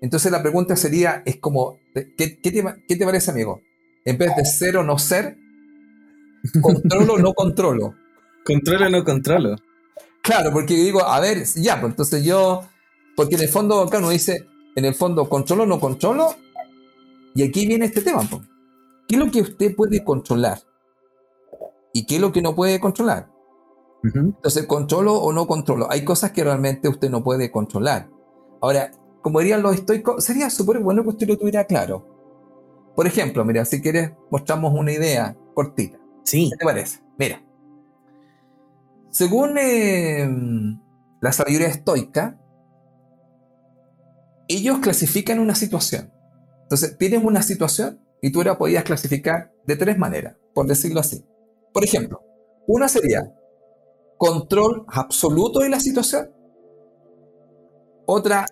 [0.00, 3.60] Entonces la pregunta sería, es como, ¿qué, te, parece, amigo?
[4.04, 5.36] En vez de ser o no ser,
[6.60, 7.94] ¿controlo o no controlo?
[8.44, 9.56] Controlo o no controlo.
[10.22, 12.62] Claro, porque digo, a ver, ya, pues entonces yo,
[13.16, 16.34] porque en el fondo acá uno dice, en el fondo, ¿controlo o no controlo?
[17.34, 18.42] Y aquí viene este tema, pues.
[19.08, 20.60] ¿Qué es lo que usted puede controlar?
[21.92, 23.30] ¿Y qué es lo que no puede controlar?
[24.02, 25.90] Entonces, ¿controlo o no controlo?
[25.90, 28.10] Hay cosas que realmente usted no puede controlar.
[28.60, 32.13] Ahora, como dirían los estoicos, sería súper bueno que usted lo tuviera claro.
[32.94, 35.98] Por ejemplo, mira, si quieres, mostramos una idea cortita.
[36.24, 36.50] Sí.
[36.50, 37.00] ¿Qué te parece?
[37.18, 37.42] Mira.
[39.10, 40.28] Según eh,
[41.20, 42.40] la sabiduría estoica,
[44.48, 46.12] ellos clasifican una situación.
[46.62, 51.24] Entonces, tienes una situación y tú la podías clasificar de tres maneras, por decirlo así.
[51.72, 52.22] Por ejemplo,
[52.66, 53.32] una sería
[54.16, 56.30] control absoluto de la situación,
[58.06, 58.46] otra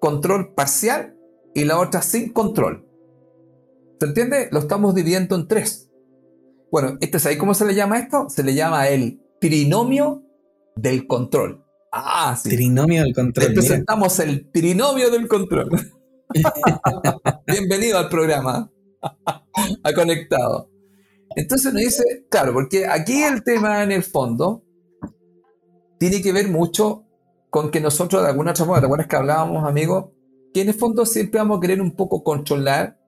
[0.00, 1.16] control parcial
[1.54, 2.88] y la otra sin control.
[4.04, 4.48] ¿Se entiende?
[4.52, 5.90] Lo estamos dividiendo en tres.
[6.70, 8.28] Bueno, este, ¿sabes cómo se le llama esto?
[8.28, 10.22] Se le llama el trinomio
[10.76, 11.64] del control.
[11.90, 12.50] Ah, sí.
[12.50, 13.54] Trinomio del control.
[13.54, 15.70] Presentamos el trinomio del control.
[17.46, 18.70] Bienvenido al programa.
[19.82, 20.68] ha conectado.
[21.34, 24.66] Entonces nos dice, claro, porque aquí el tema en el fondo
[25.98, 27.06] tiene que ver mucho
[27.48, 30.10] con que nosotros de alguna otra forma, ¿te acuerdas que hablábamos, amigos?
[30.52, 32.98] Que en el fondo siempre vamos a querer un poco controlar,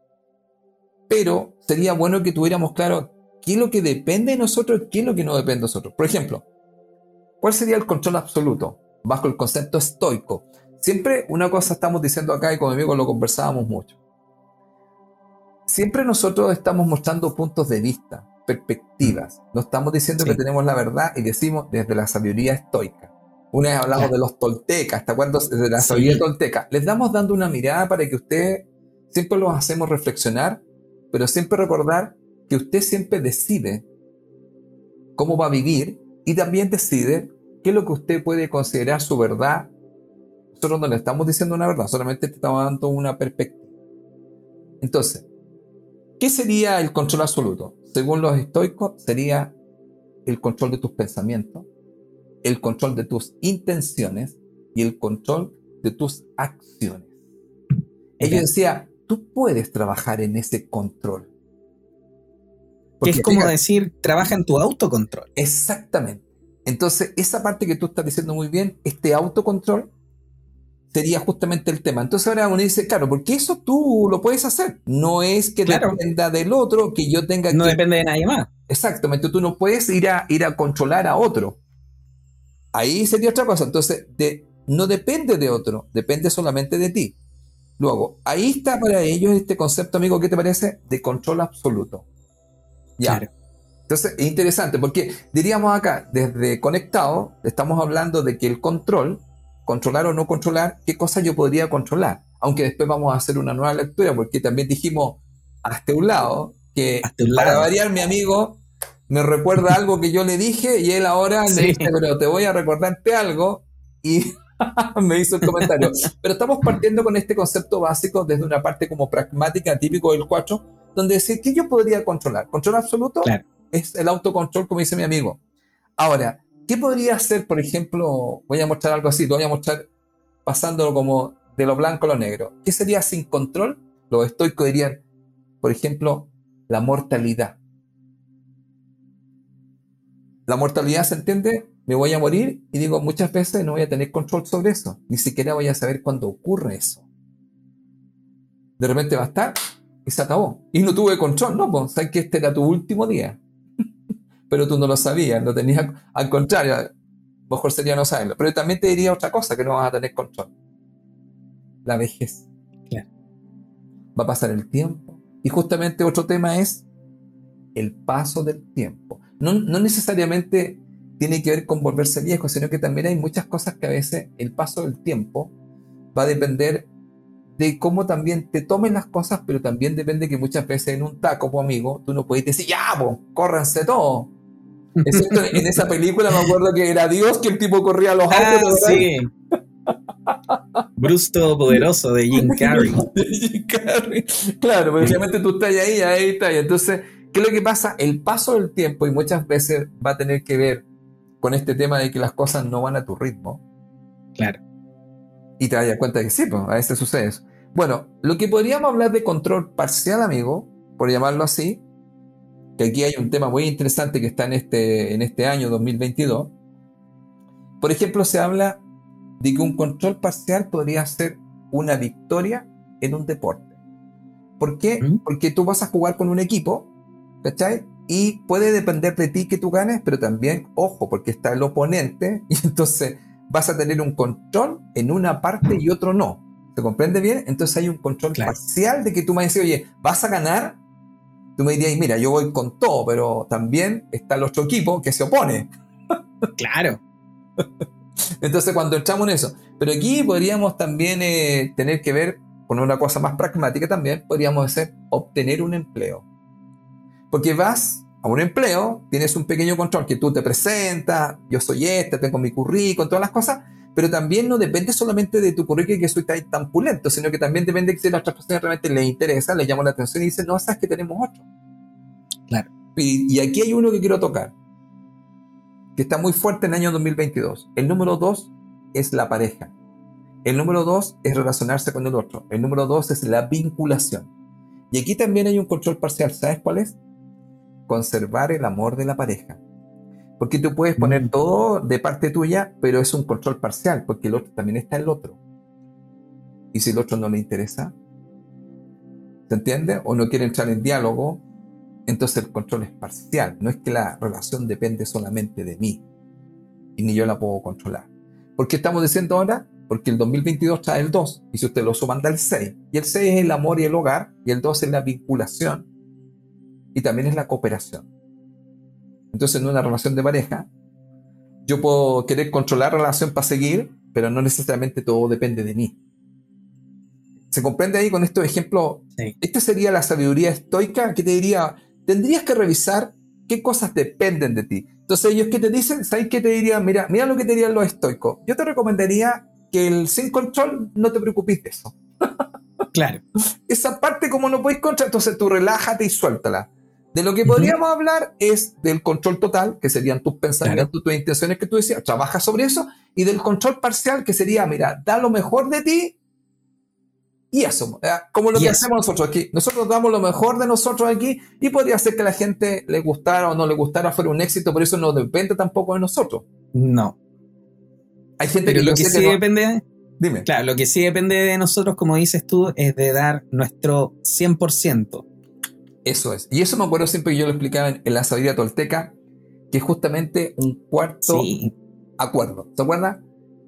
[1.09, 5.01] pero sería bueno que tuviéramos claro qué es lo que depende de nosotros y qué
[5.01, 5.95] es lo que no depende de nosotros.
[5.97, 6.45] Por ejemplo,
[7.41, 8.79] ¿cuál sería el control absoluto?
[9.05, 10.45] Bajo el concepto estoico.
[10.81, 13.97] Siempre una cosa estamos diciendo acá y con mi amigo lo conversábamos mucho
[15.67, 19.43] siempre nosotros estamos mostrando puntos de vista, perspectivas.
[19.53, 23.13] No estamos diciendo que tenemos la verdad y decimos desde la sabiduría estoica.
[23.53, 25.39] Una vez hablamos de los toltecas, ¿hasta cuándo?
[25.39, 26.69] De la sabiduría tolteca.
[26.71, 28.65] Les damos dando una mirada para que usted
[29.11, 30.63] siempre los hacemos reflexionar,
[31.13, 32.17] pero siempre recordar
[32.49, 33.85] que usted siempre decide
[35.15, 37.31] cómo va a vivir y también decide
[37.63, 39.71] qué es lo que usted puede considerar su verdad.
[40.55, 43.65] Nosotros no le estamos diciendo una verdad, solamente estamos dando una perspectiva.
[44.83, 45.27] Entonces,
[46.19, 47.75] ¿Qué sería el control absoluto?
[47.93, 49.55] Según los estoicos, sería
[50.25, 51.67] el control de tus pensamientos,
[52.43, 54.39] el control de tus intenciones
[54.75, 57.07] y el control de tus acciones.
[58.19, 61.31] Ellos decían, tú puedes trabajar en ese control.
[63.03, 65.31] que es como decir, trabaja en tu autocontrol.
[65.35, 66.25] Exactamente.
[66.65, 69.91] Entonces, esa parte que tú estás diciendo muy bien, este autocontrol,
[70.97, 72.01] sería justamente el tema.
[72.01, 74.81] Entonces ahora uno dice, claro, porque eso tú lo puedes hacer.
[74.87, 78.49] No es que dependa del otro, que yo tenga no depende de nadie más.
[78.69, 81.59] Exactamente, tú no puedes ir a, ir a controlar a otro.
[82.73, 83.65] Ahí sería otra cosa.
[83.65, 87.17] Entonces, de, no depende de otro, depende solamente de ti.
[87.79, 90.81] Luego, ahí está para ellos este concepto, amigo, ¿qué te parece?
[90.89, 92.05] De control absoluto.
[92.99, 93.21] Ya.
[93.83, 99.21] Entonces, es interesante porque diríamos acá, desde conectado, estamos hablando de que el control
[99.67, 102.23] controlar o no controlar, qué cosas yo podría controlar.
[102.41, 105.17] Aunque después vamos a hacer una nueva lectura, porque también dijimos
[105.63, 107.03] hasta un lado que
[107.35, 108.59] para variar mi amigo
[109.09, 112.45] me recuerda algo que yo le dije y él ahora le dice, pero te voy
[112.45, 113.65] a recordarte algo.
[114.03, 114.35] y
[115.03, 115.91] me hizo el comentario.
[116.21, 120.93] Pero estamos partiendo con este concepto básico desde una parte como pragmática, típico del 4,
[120.95, 122.49] donde decir que yo podría controlar.
[122.49, 123.23] Control absoluto
[123.71, 125.41] es el autocontrol, como dice mi amigo.
[125.97, 129.89] Ahora, ¿qué podría hacer, por ejemplo, voy a mostrar algo así, lo voy a mostrar
[130.45, 132.53] pasándolo como de lo blanco a lo negro.
[132.65, 133.79] ¿Qué sería sin control?
[134.11, 135.03] Los estoicos dirían,
[135.61, 136.29] por ejemplo,
[136.69, 137.59] la mortalidad.
[140.47, 143.89] La mortalidad se entiende, me voy a morir y digo, muchas veces no voy a
[143.89, 147.09] tener control sobre eso, ni siquiera voy a saber cuándo ocurre eso.
[148.79, 149.55] De repente va a estar
[150.05, 150.69] y se acabó.
[150.73, 153.41] Y no tuve control, no, pues sabes que este era tu último día.
[154.51, 156.75] Pero tú no lo sabías, no tenías, al contrario,
[157.49, 158.35] mejor sería no saberlo.
[158.37, 160.49] Pero también te diría otra cosa, que no vas a tener control.
[161.85, 162.49] La vejez.
[164.19, 165.21] Va a pasar el tiempo.
[165.43, 166.87] Y justamente otro tema es
[167.75, 169.21] el paso del tiempo.
[169.39, 170.81] No, no necesariamente
[171.19, 174.29] tiene que ver con volverse viejo, sino que también hay muchas cosas que a veces
[174.39, 175.51] el paso del tiempo
[176.17, 176.89] va a depender
[177.59, 181.21] de cómo también te tomen las cosas, pero también depende que muchas veces en un
[181.21, 184.31] taco, pues amigo, tú no puedes decir, ya, pues, córranse todo.
[184.95, 188.59] en esa película me acuerdo que era Dios que el tipo corría a los ah,
[188.61, 188.81] autos.
[188.87, 189.17] Sí.
[190.97, 192.93] Bruce Poderoso de Jim Carrey.
[193.31, 194.25] Jim Carrey.
[194.61, 196.55] Claro, porque obviamente tú estás ahí, ahí estás.
[196.55, 197.03] Entonces,
[197.33, 197.95] ¿qué es lo que pasa?
[197.99, 200.85] El paso del tiempo y muchas veces va a tener que ver
[201.41, 203.61] con este tema de que las cosas no van a tu ritmo.
[204.35, 204.61] Claro.
[205.59, 207.43] Y te das cuenta de que sí, pues, a veces sucede eso.
[207.75, 211.83] Bueno, lo que podríamos hablar de control parcial, amigo, por llamarlo así,
[212.79, 216.51] que aquí hay un tema muy interesante que está en este, en este año 2022.
[217.81, 218.81] Por ejemplo, se habla
[219.41, 221.39] de que un control parcial podría ser
[221.71, 222.69] una victoria
[223.01, 223.77] en un deporte.
[224.59, 225.03] ¿Por qué?
[225.03, 225.19] ¿Mm?
[225.25, 226.89] Porque tú vas a jugar con un equipo,
[227.43, 227.85] ¿cachai?
[228.09, 232.43] Y puede depender de ti que tú ganes, pero también, ojo, porque está el oponente,
[232.49, 236.43] y entonces vas a tener un control en una parte y otro no.
[236.75, 237.45] ¿Se comprende bien?
[237.47, 240.77] Entonces hay un control parcial de que tú me dices, oye, vas a ganar.
[241.57, 245.13] Tú me dirías, mira, yo voy con todo, pero también está el otro equipo que
[245.13, 245.71] se opone.
[246.59, 247.01] Claro.
[248.43, 252.99] Entonces, cuando entramos en eso, pero aquí podríamos también eh, tener que ver con una
[252.99, 256.25] cosa más pragmática también, podríamos decir obtener un empleo.
[257.31, 261.87] Porque vas a un empleo, tienes un pequeño control que tú te presentas, yo soy
[261.87, 263.61] este, tengo mi currículum, todas las cosas,
[263.95, 267.39] pero también no depende solamente de tu currículum que soy tan, tan pulento, sino que
[267.39, 270.23] también depende de si a las otras personas realmente les interesa, les llama la atención
[270.23, 271.45] y dicen, no, sabes que tenemos otro.
[272.49, 272.71] Claro.
[272.97, 274.53] y aquí hay uno que quiero tocar
[275.97, 277.71] que está muy fuerte en el año 2022.
[277.75, 278.53] El número dos
[278.95, 279.73] es la pareja.
[280.45, 282.47] El número dos es relacionarse con el otro.
[282.51, 284.31] El número dos es la vinculación.
[284.93, 286.31] Y aquí también hay un control parcial.
[286.33, 286.97] ¿Sabes cuál es?
[287.87, 289.59] Conservar el amor de la pareja.
[290.39, 291.31] Porque tú puedes poner mm.
[291.31, 295.09] todo de parte tuya, pero es un control parcial, porque el otro también está el
[295.09, 295.39] otro.
[296.73, 297.95] Y si el otro no le interesa,
[299.49, 300.01] ¿se entiende?
[300.05, 301.41] O no quiere entrar en diálogo,
[302.07, 303.57] entonces el control es parcial.
[303.61, 306.05] No es que la relación depende solamente de mí
[306.97, 308.09] y ni yo la puedo controlar.
[308.57, 309.69] ¿Por qué estamos diciendo ahora?
[309.89, 312.75] Porque el 2022 trae el 2 y si usted lo suman da el 6.
[312.93, 315.87] Y el 6 es el amor y el hogar y el 2 es la vinculación
[316.97, 318.11] y también es la cooperación.
[319.31, 320.67] Entonces en una relación de pareja
[321.67, 326.01] yo puedo querer controlar la relación para seguir, pero no necesariamente todo depende de mí.
[327.51, 329.03] ¿Se comprende ahí con estos ejemplos?
[329.43, 333.15] Esta sería la sabiduría estoica que te diría, tendrías que revisar
[333.47, 334.87] qué cosas dependen de ti.
[334.89, 336.83] Entonces ellos que te dicen, ¿sabes qué te dirían?
[336.83, 338.39] Mira, mira lo que te dirían los estoicos.
[338.47, 341.95] Yo te recomendaría que el sin control no te preocupes de eso.
[342.95, 343.21] Claro.
[343.69, 346.71] Esa parte como no puedes controlar, entonces tú relájate y suéltala.
[347.17, 351.57] De lo que podríamos hablar es del control total, que serían tus pensamientos, tus intenciones
[351.57, 355.31] que tú decías, trabaja sobre eso, y del control parcial, que sería, mira, da lo
[355.31, 356.19] mejor de ti
[357.51, 357.99] y eso,
[358.33, 359.49] como lo que hacemos nosotros aquí.
[359.55, 363.01] Nosotros damos lo mejor de nosotros aquí y podría ser que a la gente le
[363.01, 366.43] gustara o no le gustara, fuera un éxito, por eso no depende tampoco de nosotros.
[366.75, 367.19] No.
[368.39, 369.83] Hay gente que lo que sí depende.
[370.19, 370.43] Dime.
[370.43, 375.36] Claro, lo que sí depende de nosotros, como dices tú, es de dar nuestro 100%.
[376.07, 376.49] Eso es.
[376.51, 379.13] Y eso me acuerdo siempre que yo lo explicaba en, la sabiduría tolteca,
[379.71, 381.43] que es justamente un cuarto
[382.17, 382.71] acuerdo.
[382.75, 383.27] ¿Se acuerdan?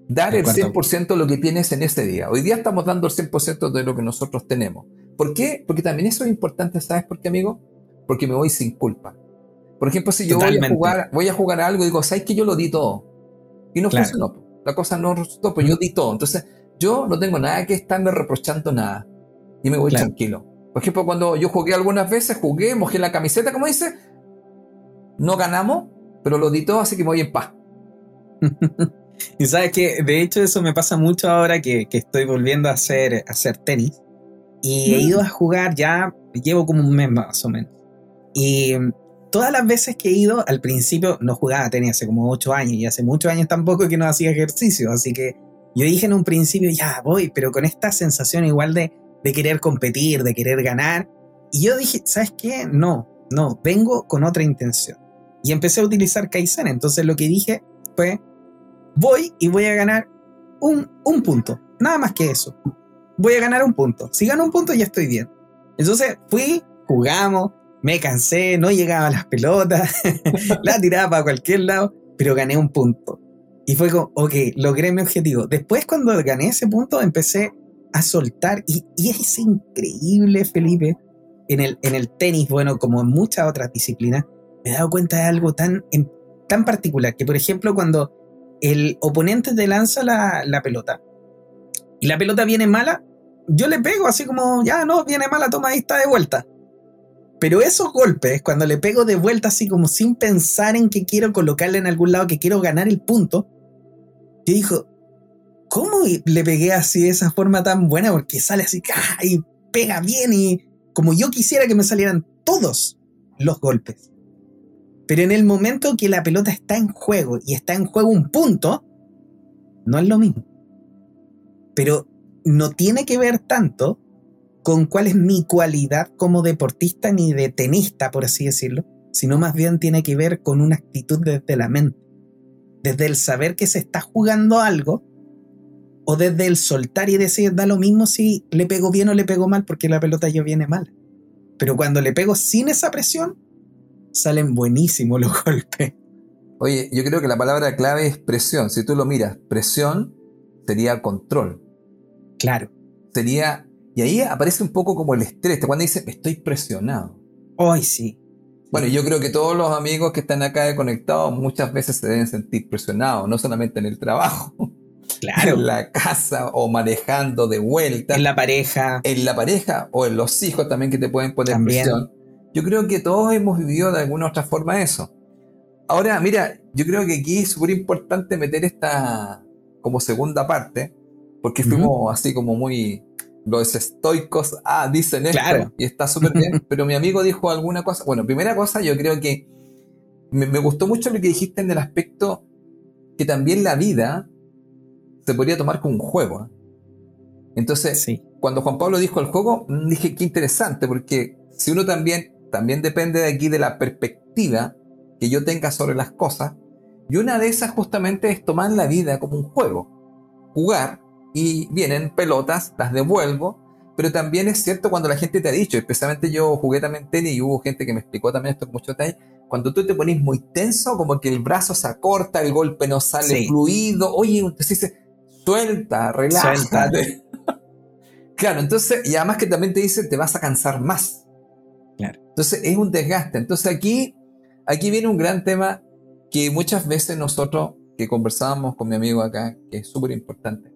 [0.08, 2.30] dar el 100% de lo que tienes en ese día.
[2.30, 4.86] Hoy día estamos dando el 100% de lo que nosotros tenemos.
[5.16, 5.64] ¿Por qué?
[5.66, 7.60] Porque también eso es importante, ¿sabes por qué, amigo?
[8.06, 9.14] Porque me voy sin culpa.
[9.78, 12.34] Por ejemplo, si yo voy a, jugar, voy a jugar algo y digo, ¿sabes que
[12.34, 13.04] yo lo di todo?
[13.74, 14.62] Y no funcionó.
[14.64, 16.12] La cosa no resultó, pues yo di todo.
[16.12, 16.46] Entonces,
[16.78, 19.06] yo no tengo nada que estarme reprochando nada.
[19.62, 20.47] Y me voy tranquilo.
[20.78, 23.96] Por ejemplo, cuando yo jugué algunas veces, jugué, mojé la camiseta, como dice,
[25.18, 25.88] no ganamos,
[26.22, 27.52] pero lo di todo, así que me voy en paz.
[29.36, 33.24] Y sabes que, de hecho, eso me pasa mucho ahora que, estoy volviendo a hacer,
[33.26, 34.00] a hacer tenis.
[34.62, 35.08] Y he mm.
[35.08, 37.72] ido a jugar ya, llevo como un mes más o menos.
[38.32, 38.74] Y
[39.32, 42.74] todas las veces que he ido, al principio no jugaba tenis hace como 8 años
[42.74, 44.92] y hace muchos años tampoco que no hacía ejercicio.
[44.92, 45.34] Así que
[45.74, 48.92] yo dije en un principio, ya voy, pero con esta sensación igual de,
[49.24, 51.08] de querer competir, de querer ganar.
[51.50, 52.66] Y yo dije, ¿sabes qué?
[52.70, 54.98] No, no, vengo con otra intención.
[55.42, 56.66] Y empecé a utilizar Kaizen.
[56.66, 57.62] Entonces lo que dije
[57.96, 58.20] fue,
[58.96, 60.08] voy y voy a ganar
[60.60, 61.60] un, un punto.
[61.80, 62.56] Nada más que eso.
[63.16, 64.08] Voy a ganar un punto.
[64.12, 65.30] Si gano un punto ya estoy bien.
[65.76, 67.52] Entonces fui, jugamos,
[67.82, 70.02] me cansé, no llegaba a las pelotas,
[70.62, 73.20] la tiraba para cualquier lado, pero gané un punto.
[73.66, 75.46] Y fue como, ok, logré mi objetivo.
[75.46, 77.52] Después cuando gané ese punto empecé
[77.92, 80.96] a soltar y, y es increíble, Felipe,
[81.48, 84.24] en el, en el tenis, bueno, como en muchas otras disciplinas,
[84.64, 85.84] me he dado cuenta de algo tan,
[86.48, 88.12] tan particular, que por ejemplo cuando
[88.60, 91.00] el oponente te lanza la, la pelota
[92.00, 93.02] y la pelota viene mala,
[93.48, 96.46] yo le pego así como, ya no, viene mala, toma, ahí está de vuelta.
[97.40, 101.32] Pero esos golpes, cuando le pego de vuelta así como sin pensar en que quiero
[101.32, 103.48] colocarle en algún lado, que quiero ganar el punto,
[104.44, 104.86] yo dijo,
[105.68, 108.12] ¿cómo le pegué así de esa forma tan buena?
[108.12, 108.82] Porque sale así,
[109.22, 109.40] y
[109.72, 112.98] pega bien y como yo quisiera que me salieran todos
[113.38, 114.10] los golpes.
[115.06, 118.30] Pero en el momento que la pelota está en juego y está en juego un
[118.30, 118.84] punto,
[119.86, 120.44] no es lo mismo.
[121.74, 122.08] Pero
[122.44, 124.00] no tiene que ver tanto
[124.62, 129.54] con cuál es mi cualidad como deportista ni de tenista, por así decirlo, sino más
[129.54, 131.98] bien tiene que ver con una actitud desde la mente,
[132.82, 135.07] desde el saber que se está jugando algo
[136.10, 139.26] o desde el soltar y decir, da lo mismo si le pego bien o le
[139.26, 140.94] pego mal porque la pelota ya viene mal.
[141.58, 143.36] Pero cuando le pego sin esa presión,
[144.10, 145.92] salen buenísimos los golpes.
[146.60, 148.70] Oye, yo creo que la palabra clave es presión.
[148.70, 150.16] Si tú lo miras, presión
[150.66, 151.62] sería control.
[152.38, 152.72] Claro.
[153.12, 157.20] Sería y ahí aparece un poco como el estrés, cuando dice, estoy presionado.
[157.58, 158.18] Ay, sí.
[158.70, 162.28] Bueno, yo creo que todos los amigos que están acá conectados muchas veces se deben
[162.28, 164.54] sentir presionados, no solamente en el trabajo,
[165.20, 165.54] claro.
[165.54, 168.14] en la casa o manejando de vuelta.
[168.14, 169.00] En la pareja.
[169.04, 172.10] En la pareja o en los hijos también que te pueden poner presión.
[172.54, 175.12] Yo creo que todos hemos vivido de alguna u otra forma eso.
[175.86, 179.42] Ahora, mira, yo creo que aquí es súper importante meter esta
[179.80, 180.94] como segunda parte,
[181.42, 183.02] porque fuimos así como muy
[183.46, 188.04] los estoicos, ah, dicen esto y está súper bien, pero mi amigo dijo alguna cosa.
[188.04, 189.48] Bueno, primera cosa, yo creo que
[190.30, 192.44] me, gustó mucho lo que dijiste en el aspecto
[193.16, 194.28] que también la vida
[195.28, 196.46] se podría tomar como un juego.
[196.46, 197.52] ¿eh?
[197.54, 198.06] Entonces,
[198.40, 202.80] cuando Juan Pablo dijo el juego, mm, dije qué interesante, porque si uno también, también
[202.80, 204.74] depende de aquí de la perspectiva
[205.20, 206.54] que yo tenga sobre las cosas,
[207.10, 211.02] y una de esas justamente es tomar la vida como un juego, jugar
[211.34, 215.76] y vienen pelotas, las devuelvo, pero también es cierto cuando la gente te ha dicho,
[215.76, 218.92] especialmente yo jugué también tenis y hubo gente que me explicó también esto con mucho
[218.92, 219.18] detalle,
[219.48, 223.00] cuando tú te pones muy tenso, como que el brazo se acorta, el golpe no
[223.00, 225.07] sale fluido, oye, entonces dice,
[225.48, 227.24] suelta, relájate.
[228.36, 231.26] claro, entonces, y además que también te dice, te vas a cansar más.
[231.96, 232.20] Claro.
[232.28, 233.38] Entonces es un desgaste.
[233.38, 234.14] Entonces aquí,
[234.66, 235.82] aquí viene un gran tema
[236.30, 240.72] que muchas veces nosotros, que conversábamos con mi amigo acá, que es súper importante,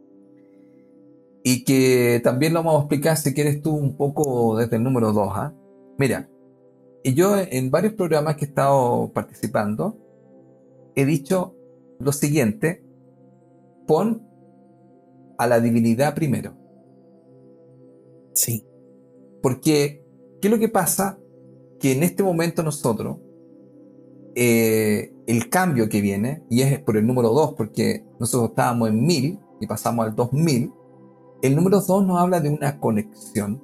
[1.45, 5.13] y que también lo vamos a explicar si quieres tú un poco desde el número
[5.13, 5.33] 2.
[5.35, 5.55] ¿ah?
[5.99, 6.29] Mira,
[7.05, 9.99] yo en varios programas que he estado participando
[10.95, 11.57] he dicho
[11.99, 12.85] lo siguiente,
[13.87, 14.32] pon
[15.39, 16.55] a la divinidad primero.
[18.35, 18.67] Sí.
[19.43, 20.05] Porque,
[20.41, 21.19] ¿qué es lo que pasa?
[21.81, 23.19] Que en este momento nosotros,
[24.35, 29.05] eh, el cambio que viene, y es por el número 2, porque nosotros estábamos en
[29.05, 30.73] 1000 y pasamos al 2000,
[31.43, 33.63] el número 2 nos habla de una conexión.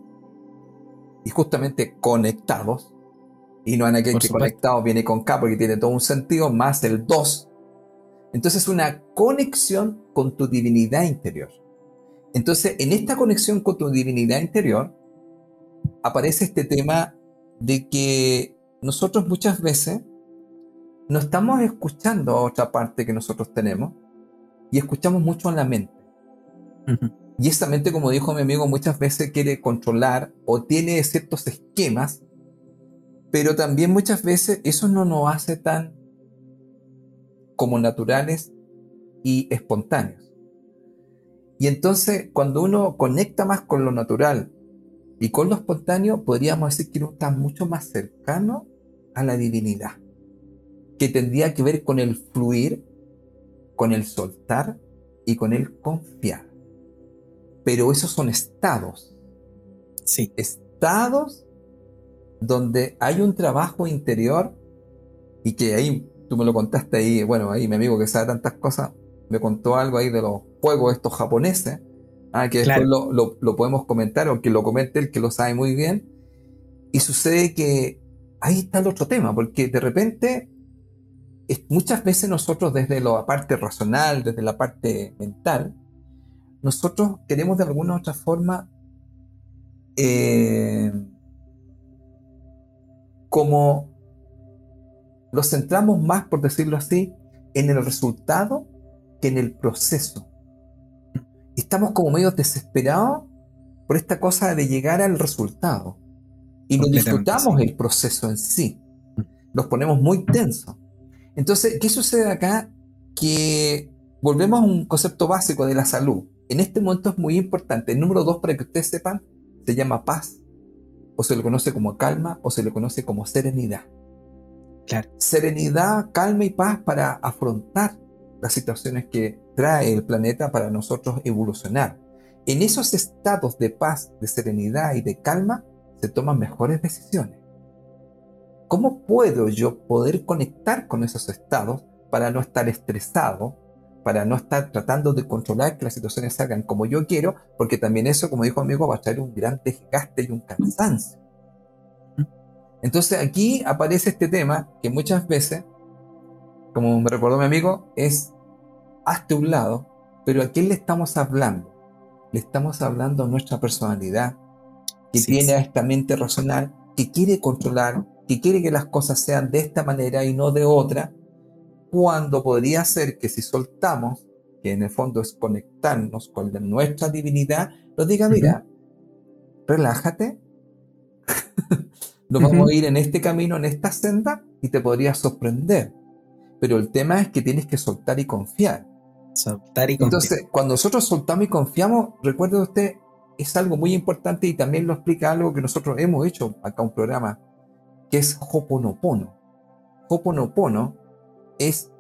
[1.25, 2.93] Y justamente conectados.
[3.65, 6.83] Y no en aquel que conectados viene con K porque tiene todo un sentido, más
[6.85, 7.48] el 2.
[8.33, 11.51] Entonces una conexión con tu divinidad interior.
[12.35, 14.95] Entonces en esta conexión con tu divinidad interior
[16.03, 17.15] aparece este tema
[17.61, 20.03] de que nosotros muchas veces
[21.09, 23.93] no estamos escuchando a otra parte que nosotros tenemos
[24.71, 25.93] y escuchamos mucho en la mente.
[27.39, 32.23] Y esta mente, como dijo mi amigo, muchas veces quiere controlar o tiene ciertos esquemas,
[33.31, 35.95] pero también muchas veces eso no nos hace tan
[37.59, 38.55] como naturales
[39.23, 40.33] y espontáneos.
[41.59, 44.53] Y entonces, cuando uno conecta más con lo natural
[45.19, 48.69] y con lo espontáneo, podríamos decir que uno está mucho más cercano
[49.15, 49.99] a la divinidad,
[50.99, 52.87] que tendría que ver con el fluir
[53.79, 54.77] con el soltar
[55.25, 56.51] y con el confiar.
[57.65, 59.17] Pero esos son estados.
[60.05, 60.33] Sí.
[60.37, 61.47] Estados
[62.41, 64.53] donde hay un trabajo interior
[65.45, 68.55] y que ahí, tú me lo contaste ahí, bueno, ahí mi amigo que sabe tantas
[68.55, 68.93] cosas,
[69.31, 71.81] me contó algo ahí de los juegos estos japoneses,
[72.33, 75.55] ah, que después lo, lo, podemos comentar o que lo comente el que lo sabe
[75.55, 76.09] muy bien.
[76.93, 78.01] Y sucede que
[78.41, 80.49] ahí está el otro tema, porque de repente
[81.69, 85.75] muchas veces nosotros desde la parte racional, desde la parte mental,
[86.63, 88.69] nosotros queremos de alguna u otra forma
[89.97, 90.93] eh,
[93.29, 93.98] como
[95.33, 97.13] lo centramos más, por decirlo así,
[97.55, 98.67] en el resultado
[99.21, 100.29] que en el proceso.
[101.57, 103.25] Estamos como medio desesperados
[103.87, 105.99] por esta cosa de llegar al resultado.
[106.69, 108.81] Y no disfrutamos el proceso en sí.
[109.55, 110.77] Nos ponemos muy tensos.
[111.35, 112.71] Entonces, ¿qué sucede acá?
[113.17, 116.25] Que volvemos a un concepto básico de la salud.
[116.49, 117.93] En este momento es muy importante.
[117.93, 119.23] El número dos, para que ustedes sepan,
[119.67, 120.37] se llama paz,
[121.17, 123.83] o se le conoce como calma, o se le conoce como serenidad.
[125.19, 127.97] Serenidad, calma y paz para afrontar
[128.41, 131.99] las situaciones que trae el planeta para nosotros evolucionar.
[132.47, 135.65] En esos estados de paz, de serenidad y de calma
[136.01, 137.39] se toman mejores decisiones.
[138.69, 143.57] ¿Cómo puedo yo poder conectar con esos estados para no estar estresado,
[144.05, 147.35] para no estar tratando de controlar que las situaciones salgan como yo quiero?
[147.57, 151.19] Porque también eso, como dijo amigo, va a traer un gran desgaste y un cansancio.
[152.83, 155.65] Entonces aquí aparece este tema que muchas veces,
[156.75, 158.33] como me recordó mi amigo, es
[159.05, 159.87] hazte un lado,
[160.25, 161.75] pero ¿a quién le estamos hablando?
[162.33, 164.37] Le estamos hablando a nuestra personalidad,
[165.13, 169.61] que tiene esta mente racional, que quiere controlar, que quiere que las cosas sean de
[169.61, 171.13] esta manera y no de otra,
[171.91, 174.27] cuando podría ser que si soltamos,
[174.63, 178.67] que en el fondo es conectarnos con nuestra divinidad, nos diga, mira,
[179.67, 180.39] relájate,
[182.29, 185.93] nos vamos a ir en este camino, en esta senda, y te podría sorprender.
[186.61, 188.87] Pero el tema es que tienes que soltar y confiar.
[189.35, 190.23] Soltar y confiar.
[190.23, 192.97] Entonces, cuando nosotros soltamos y confiamos, recuerde usted,
[193.39, 196.93] es algo muy importante y también lo explica algo que nosotros hemos hecho acá un
[196.93, 197.39] programa,
[198.11, 199.35] que es Hoponopono.
[200.09, 200.97] Hoponopono
[201.59, 201.91] es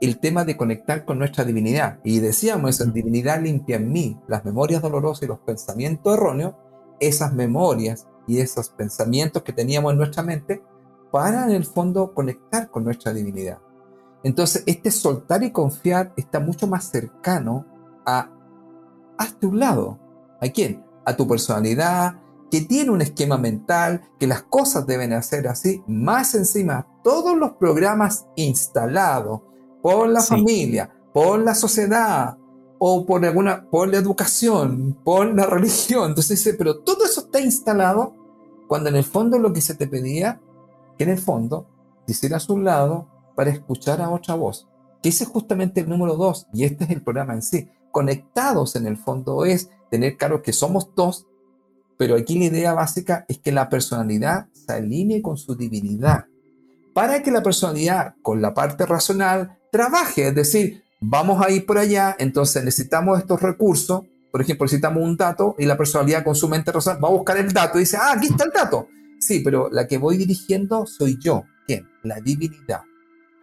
[0.00, 1.98] el tema de conectar con nuestra divinidad.
[2.04, 6.54] Y decíamos, esa divinidad limpia en mí las memorias dolorosas y los pensamientos erróneos,
[7.00, 10.62] esas memorias y esos pensamientos que teníamos en nuestra mente
[11.10, 13.58] para en el fondo conectar con nuestra divinidad.
[14.22, 17.64] Entonces, este soltar y confiar está mucho más cercano
[18.04, 18.30] a
[19.16, 19.98] hazte un lado.
[20.40, 20.84] ¿A quién?
[21.04, 22.20] A tu personalidad,
[22.50, 25.82] que tiene un esquema mental, que las cosas deben hacer así.
[25.86, 29.40] Más encima, todos los programas instalados
[29.82, 32.36] por la familia, por la sociedad,
[32.78, 36.10] o por alguna, por la educación, por la religión.
[36.10, 38.14] Entonces dice, pero todo eso está instalado
[38.68, 40.40] cuando en el fondo lo que se te pedía,
[40.96, 41.66] que en el fondo
[42.06, 44.68] te hicieras un lado para escuchar a otra voz.
[45.02, 47.68] Que ese es justamente el número dos, y este es el programa en sí.
[47.90, 51.26] Conectados en el fondo es tener claro que somos dos,
[51.96, 56.26] pero aquí la idea básica es que la personalidad se alinee con su divinidad.
[56.94, 61.78] Para que la personalidad con la parte racional trabaje, es decir, vamos a ir por
[61.78, 66.48] allá, entonces necesitamos estos recursos, por ejemplo, necesitamos un dato y la personalidad con su
[66.48, 68.88] mente racional va a buscar el dato y dice, ah, aquí está el dato.
[69.18, 71.44] Sí, pero la que voy dirigiendo soy yo.
[71.66, 71.88] ¿Quién?
[72.02, 72.82] La divinidad.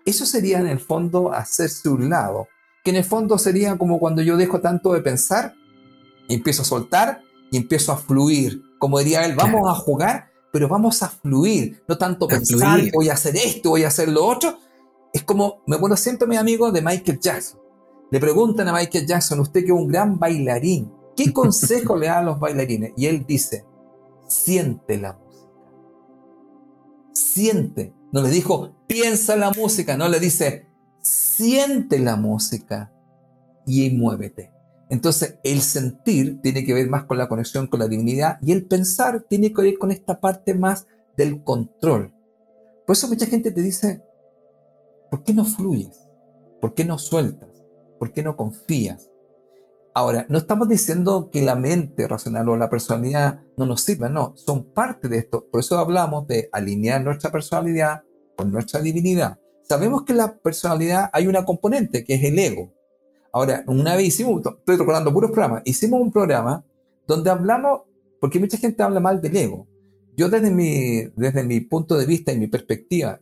[0.06, 2.48] Eso sería en el fondo hacerse un lado,
[2.84, 5.56] que en el fondo sería como cuando yo dejo tanto de pensar
[6.28, 7.22] y empiezo a soltar
[7.52, 8.62] y empiezo a fluir.
[8.78, 13.14] Como diría él, vamos a jugar, pero vamos a fluir, no tanto pensar, voy a
[13.14, 14.60] hacer esto, voy a hacer lo otro,
[15.14, 17.60] es como, me acuerdo siempre mi amigo de Michael Jackson.
[18.12, 22.20] Le preguntan a Michael Jackson, usted que es un gran bailarín, ¿qué consejo le da
[22.20, 22.94] a los bailarines?
[22.96, 23.66] Y él dice,
[24.28, 25.52] siente la música.
[27.14, 27.94] Siente.
[28.12, 30.68] No le dijo, piensa la música, no le dice,
[31.02, 32.94] siente la música
[33.66, 34.52] y muévete.
[34.90, 38.66] Entonces, el sentir tiene que ver más con la conexión con la divinidad y el
[38.68, 40.88] pensar tiene que ver con esta parte más
[41.18, 42.14] del control.
[42.86, 44.04] Por eso mucha gente te dice,
[45.10, 46.10] ¿Por qué no fluyes?
[46.60, 47.55] ¿Por qué no sueltas?
[48.00, 49.10] ¿Por qué no confías?
[49.94, 54.34] Ahora, no estamos diciendo que la mente racional o la personalidad no nos sirva, no,
[54.36, 55.48] son parte de esto.
[55.50, 58.04] Por eso hablamos de alinear nuestra personalidad
[58.36, 59.40] con nuestra divinidad.
[59.64, 62.74] Sabemos que la personalidad hay una componente que es el ego.
[63.32, 66.66] Ahora, una vez hicimos, estoy recordando puros programas, hicimos un programa
[67.08, 67.84] donde hablamos,
[68.20, 69.66] porque mucha gente habla mal del ego.
[70.18, 73.22] Yo desde mi, desde mi punto de vista y mi perspectiva,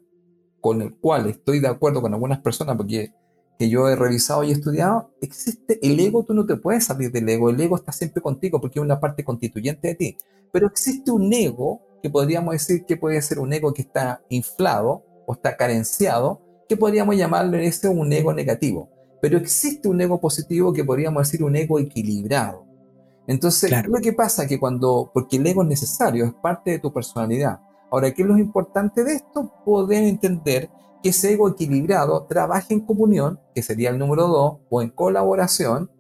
[0.60, 3.14] con el cual estoy de acuerdo con algunas personas, porque
[3.58, 7.30] que yo he revisado y estudiado, existe el ego, tú no te puedes salir del
[7.30, 10.18] ego, el ego está siempre contigo porque es una parte constituyente de ti,
[10.52, 15.04] pero existe un ego que podríamos decir que puede ser un ego que está inflado
[15.26, 18.90] o está carenciado, que podríamos llamarle ese un ego negativo,
[19.22, 22.66] pero existe un ego positivo que podríamos decir un ego equilibrado.
[23.26, 26.92] Entonces, lo que pasa que cuando, porque el ego es necesario, es parte de tu
[26.92, 27.62] personalidad.
[27.90, 29.50] Ahora, ¿qué es lo importante de esto?
[29.64, 30.70] Poder entender
[31.04, 35.92] que ese ego equilibrado trabaje en comunión, que sería el número dos, o en colaboración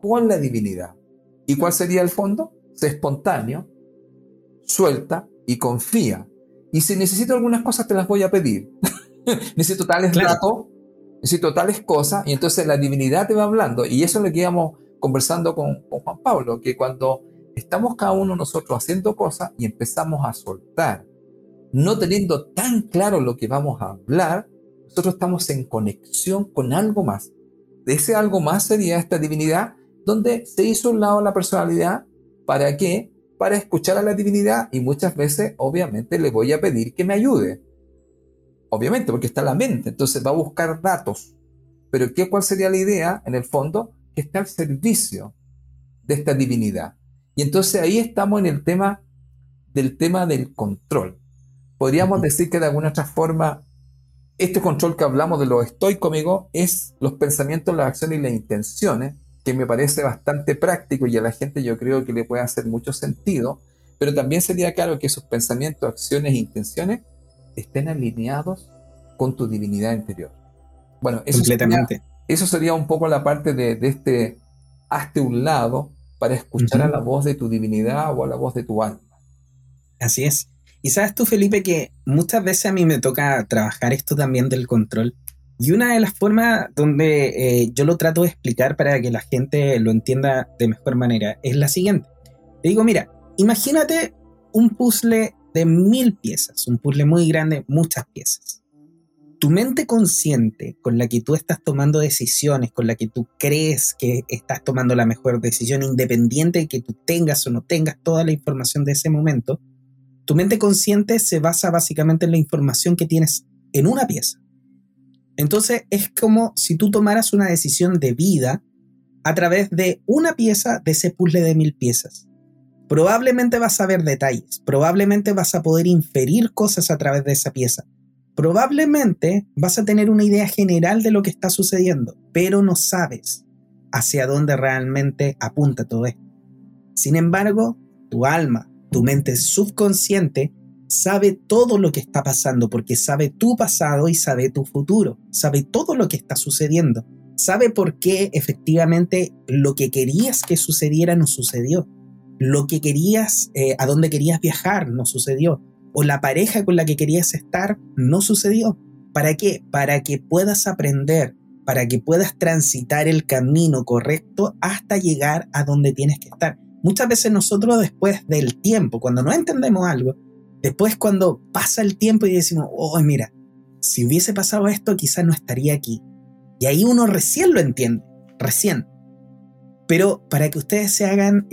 [0.00, 0.94] con la divinidad.
[1.46, 2.52] ¿Y cuál sería el fondo?
[2.74, 3.66] Sé espontáneo,
[4.64, 6.28] suelta y confía.
[6.70, 8.70] Y si necesito algunas cosas, te las voy a pedir.
[9.56, 10.66] necesito tales datos,
[11.22, 13.86] necesito tales cosas, y entonces la divinidad te va hablando.
[13.86, 17.22] Y eso es lo que íbamos conversando con, con Juan Pablo, que cuando
[17.54, 21.06] estamos cada uno nosotros haciendo cosas y empezamos a soltar,
[21.76, 24.48] no teniendo tan claro lo que vamos a hablar,
[24.84, 27.32] nosotros estamos en conexión con algo más.
[27.84, 29.74] Ese algo más sería esta divinidad
[30.06, 32.06] donde se hizo un lado la personalidad.
[32.46, 33.12] ¿Para qué?
[33.38, 37.12] Para escuchar a la divinidad y muchas veces, obviamente, le voy a pedir que me
[37.12, 37.62] ayude.
[38.70, 41.36] Obviamente, porque está la mente, entonces va a buscar datos.
[41.90, 43.22] Pero ¿qué, ¿cuál sería la idea?
[43.26, 45.34] En el fondo, que está al servicio
[46.04, 46.94] de esta divinidad.
[47.34, 49.02] Y entonces ahí estamos en el tema
[49.74, 51.20] del tema del control.
[51.78, 53.62] Podríamos decir que de alguna otra forma,
[54.38, 58.32] este control que hablamos de lo estoico, amigo, es los pensamientos, las acciones y las
[58.32, 59.14] intenciones,
[59.44, 62.66] que me parece bastante práctico y a la gente yo creo que le puede hacer
[62.66, 63.60] mucho sentido,
[63.98, 67.02] pero también sería claro que esos pensamientos, acciones e intenciones
[67.54, 68.68] estén alineados
[69.16, 70.32] con tu divinidad interior.
[71.00, 71.86] Bueno, eso, Sería,
[72.26, 74.38] eso sería un poco la parte de, este
[74.88, 78.54] hazte un lado para escuchar a la voz de tu divinidad o a la voz
[78.54, 79.00] de tu alma.
[80.00, 80.48] Así es.
[80.86, 84.68] Y sabes tú, Felipe, que muchas veces a mí me toca trabajar esto también del
[84.68, 85.16] control.
[85.58, 89.18] Y una de las formas donde eh, yo lo trato de explicar para que la
[89.18, 92.08] gente lo entienda de mejor manera es la siguiente.
[92.62, 94.14] Te digo, mira, imagínate
[94.52, 98.62] un puzzle de mil piezas, un puzzle muy grande, muchas piezas.
[99.40, 103.96] Tu mente consciente con la que tú estás tomando decisiones, con la que tú crees
[103.98, 108.22] que estás tomando la mejor decisión, independiente de que tú tengas o no tengas toda
[108.22, 109.60] la información de ese momento,
[110.26, 114.38] tu mente consciente se basa básicamente en la información que tienes en una pieza.
[115.36, 118.62] Entonces es como si tú tomaras una decisión de vida
[119.22, 122.28] a través de una pieza de ese puzzle de mil piezas.
[122.88, 127.52] Probablemente vas a ver detalles, probablemente vas a poder inferir cosas a través de esa
[127.52, 127.84] pieza.
[128.34, 133.44] Probablemente vas a tener una idea general de lo que está sucediendo, pero no sabes
[133.92, 136.22] hacia dónde realmente apunta todo esto.
[136.94, 137.78] Sin embargo,
[138.10, 140.52] tu alma, tu mente subconsciente
[140.88, 145.62] sabe todo lo que está pasando porque sabe tu pasado y sabe tu futuro, sabe
[145.64, 147.04] todo lo que está sucediendo,
[147.36, 151.88] sabe por qué efectivamente lo que querías que sucediera no sucedió,
[152.38, 155.62] lo que querías, eh, a dónde querías viajar no sucedió,
[155.92, 158.78] o la pareja con la que querías estar no sucedió.
[159.14, 159.64] ¿Para qué?
[159.70, 161.34] Para que puedas aprender,
[161.64, 166.58] para que puedas transitar el camino correcto hasta llegar a donde tienes que estar.
[166.82, 170.14] Muchas veces nosotros después del tiempo, cuando no entendemos algo,
[170.62, 173.32] después cuando pasa el tiempo y decimos, oh, mira,
[173.80, 176.02] si hubiese pasado esto, quizás no estaría aquí.
[176.58, 178.04] Y ahí uno recién lo entiende,
[178.38, 178.86] recién.
[179.88, 181.48] Pero para que ustedes se hagan,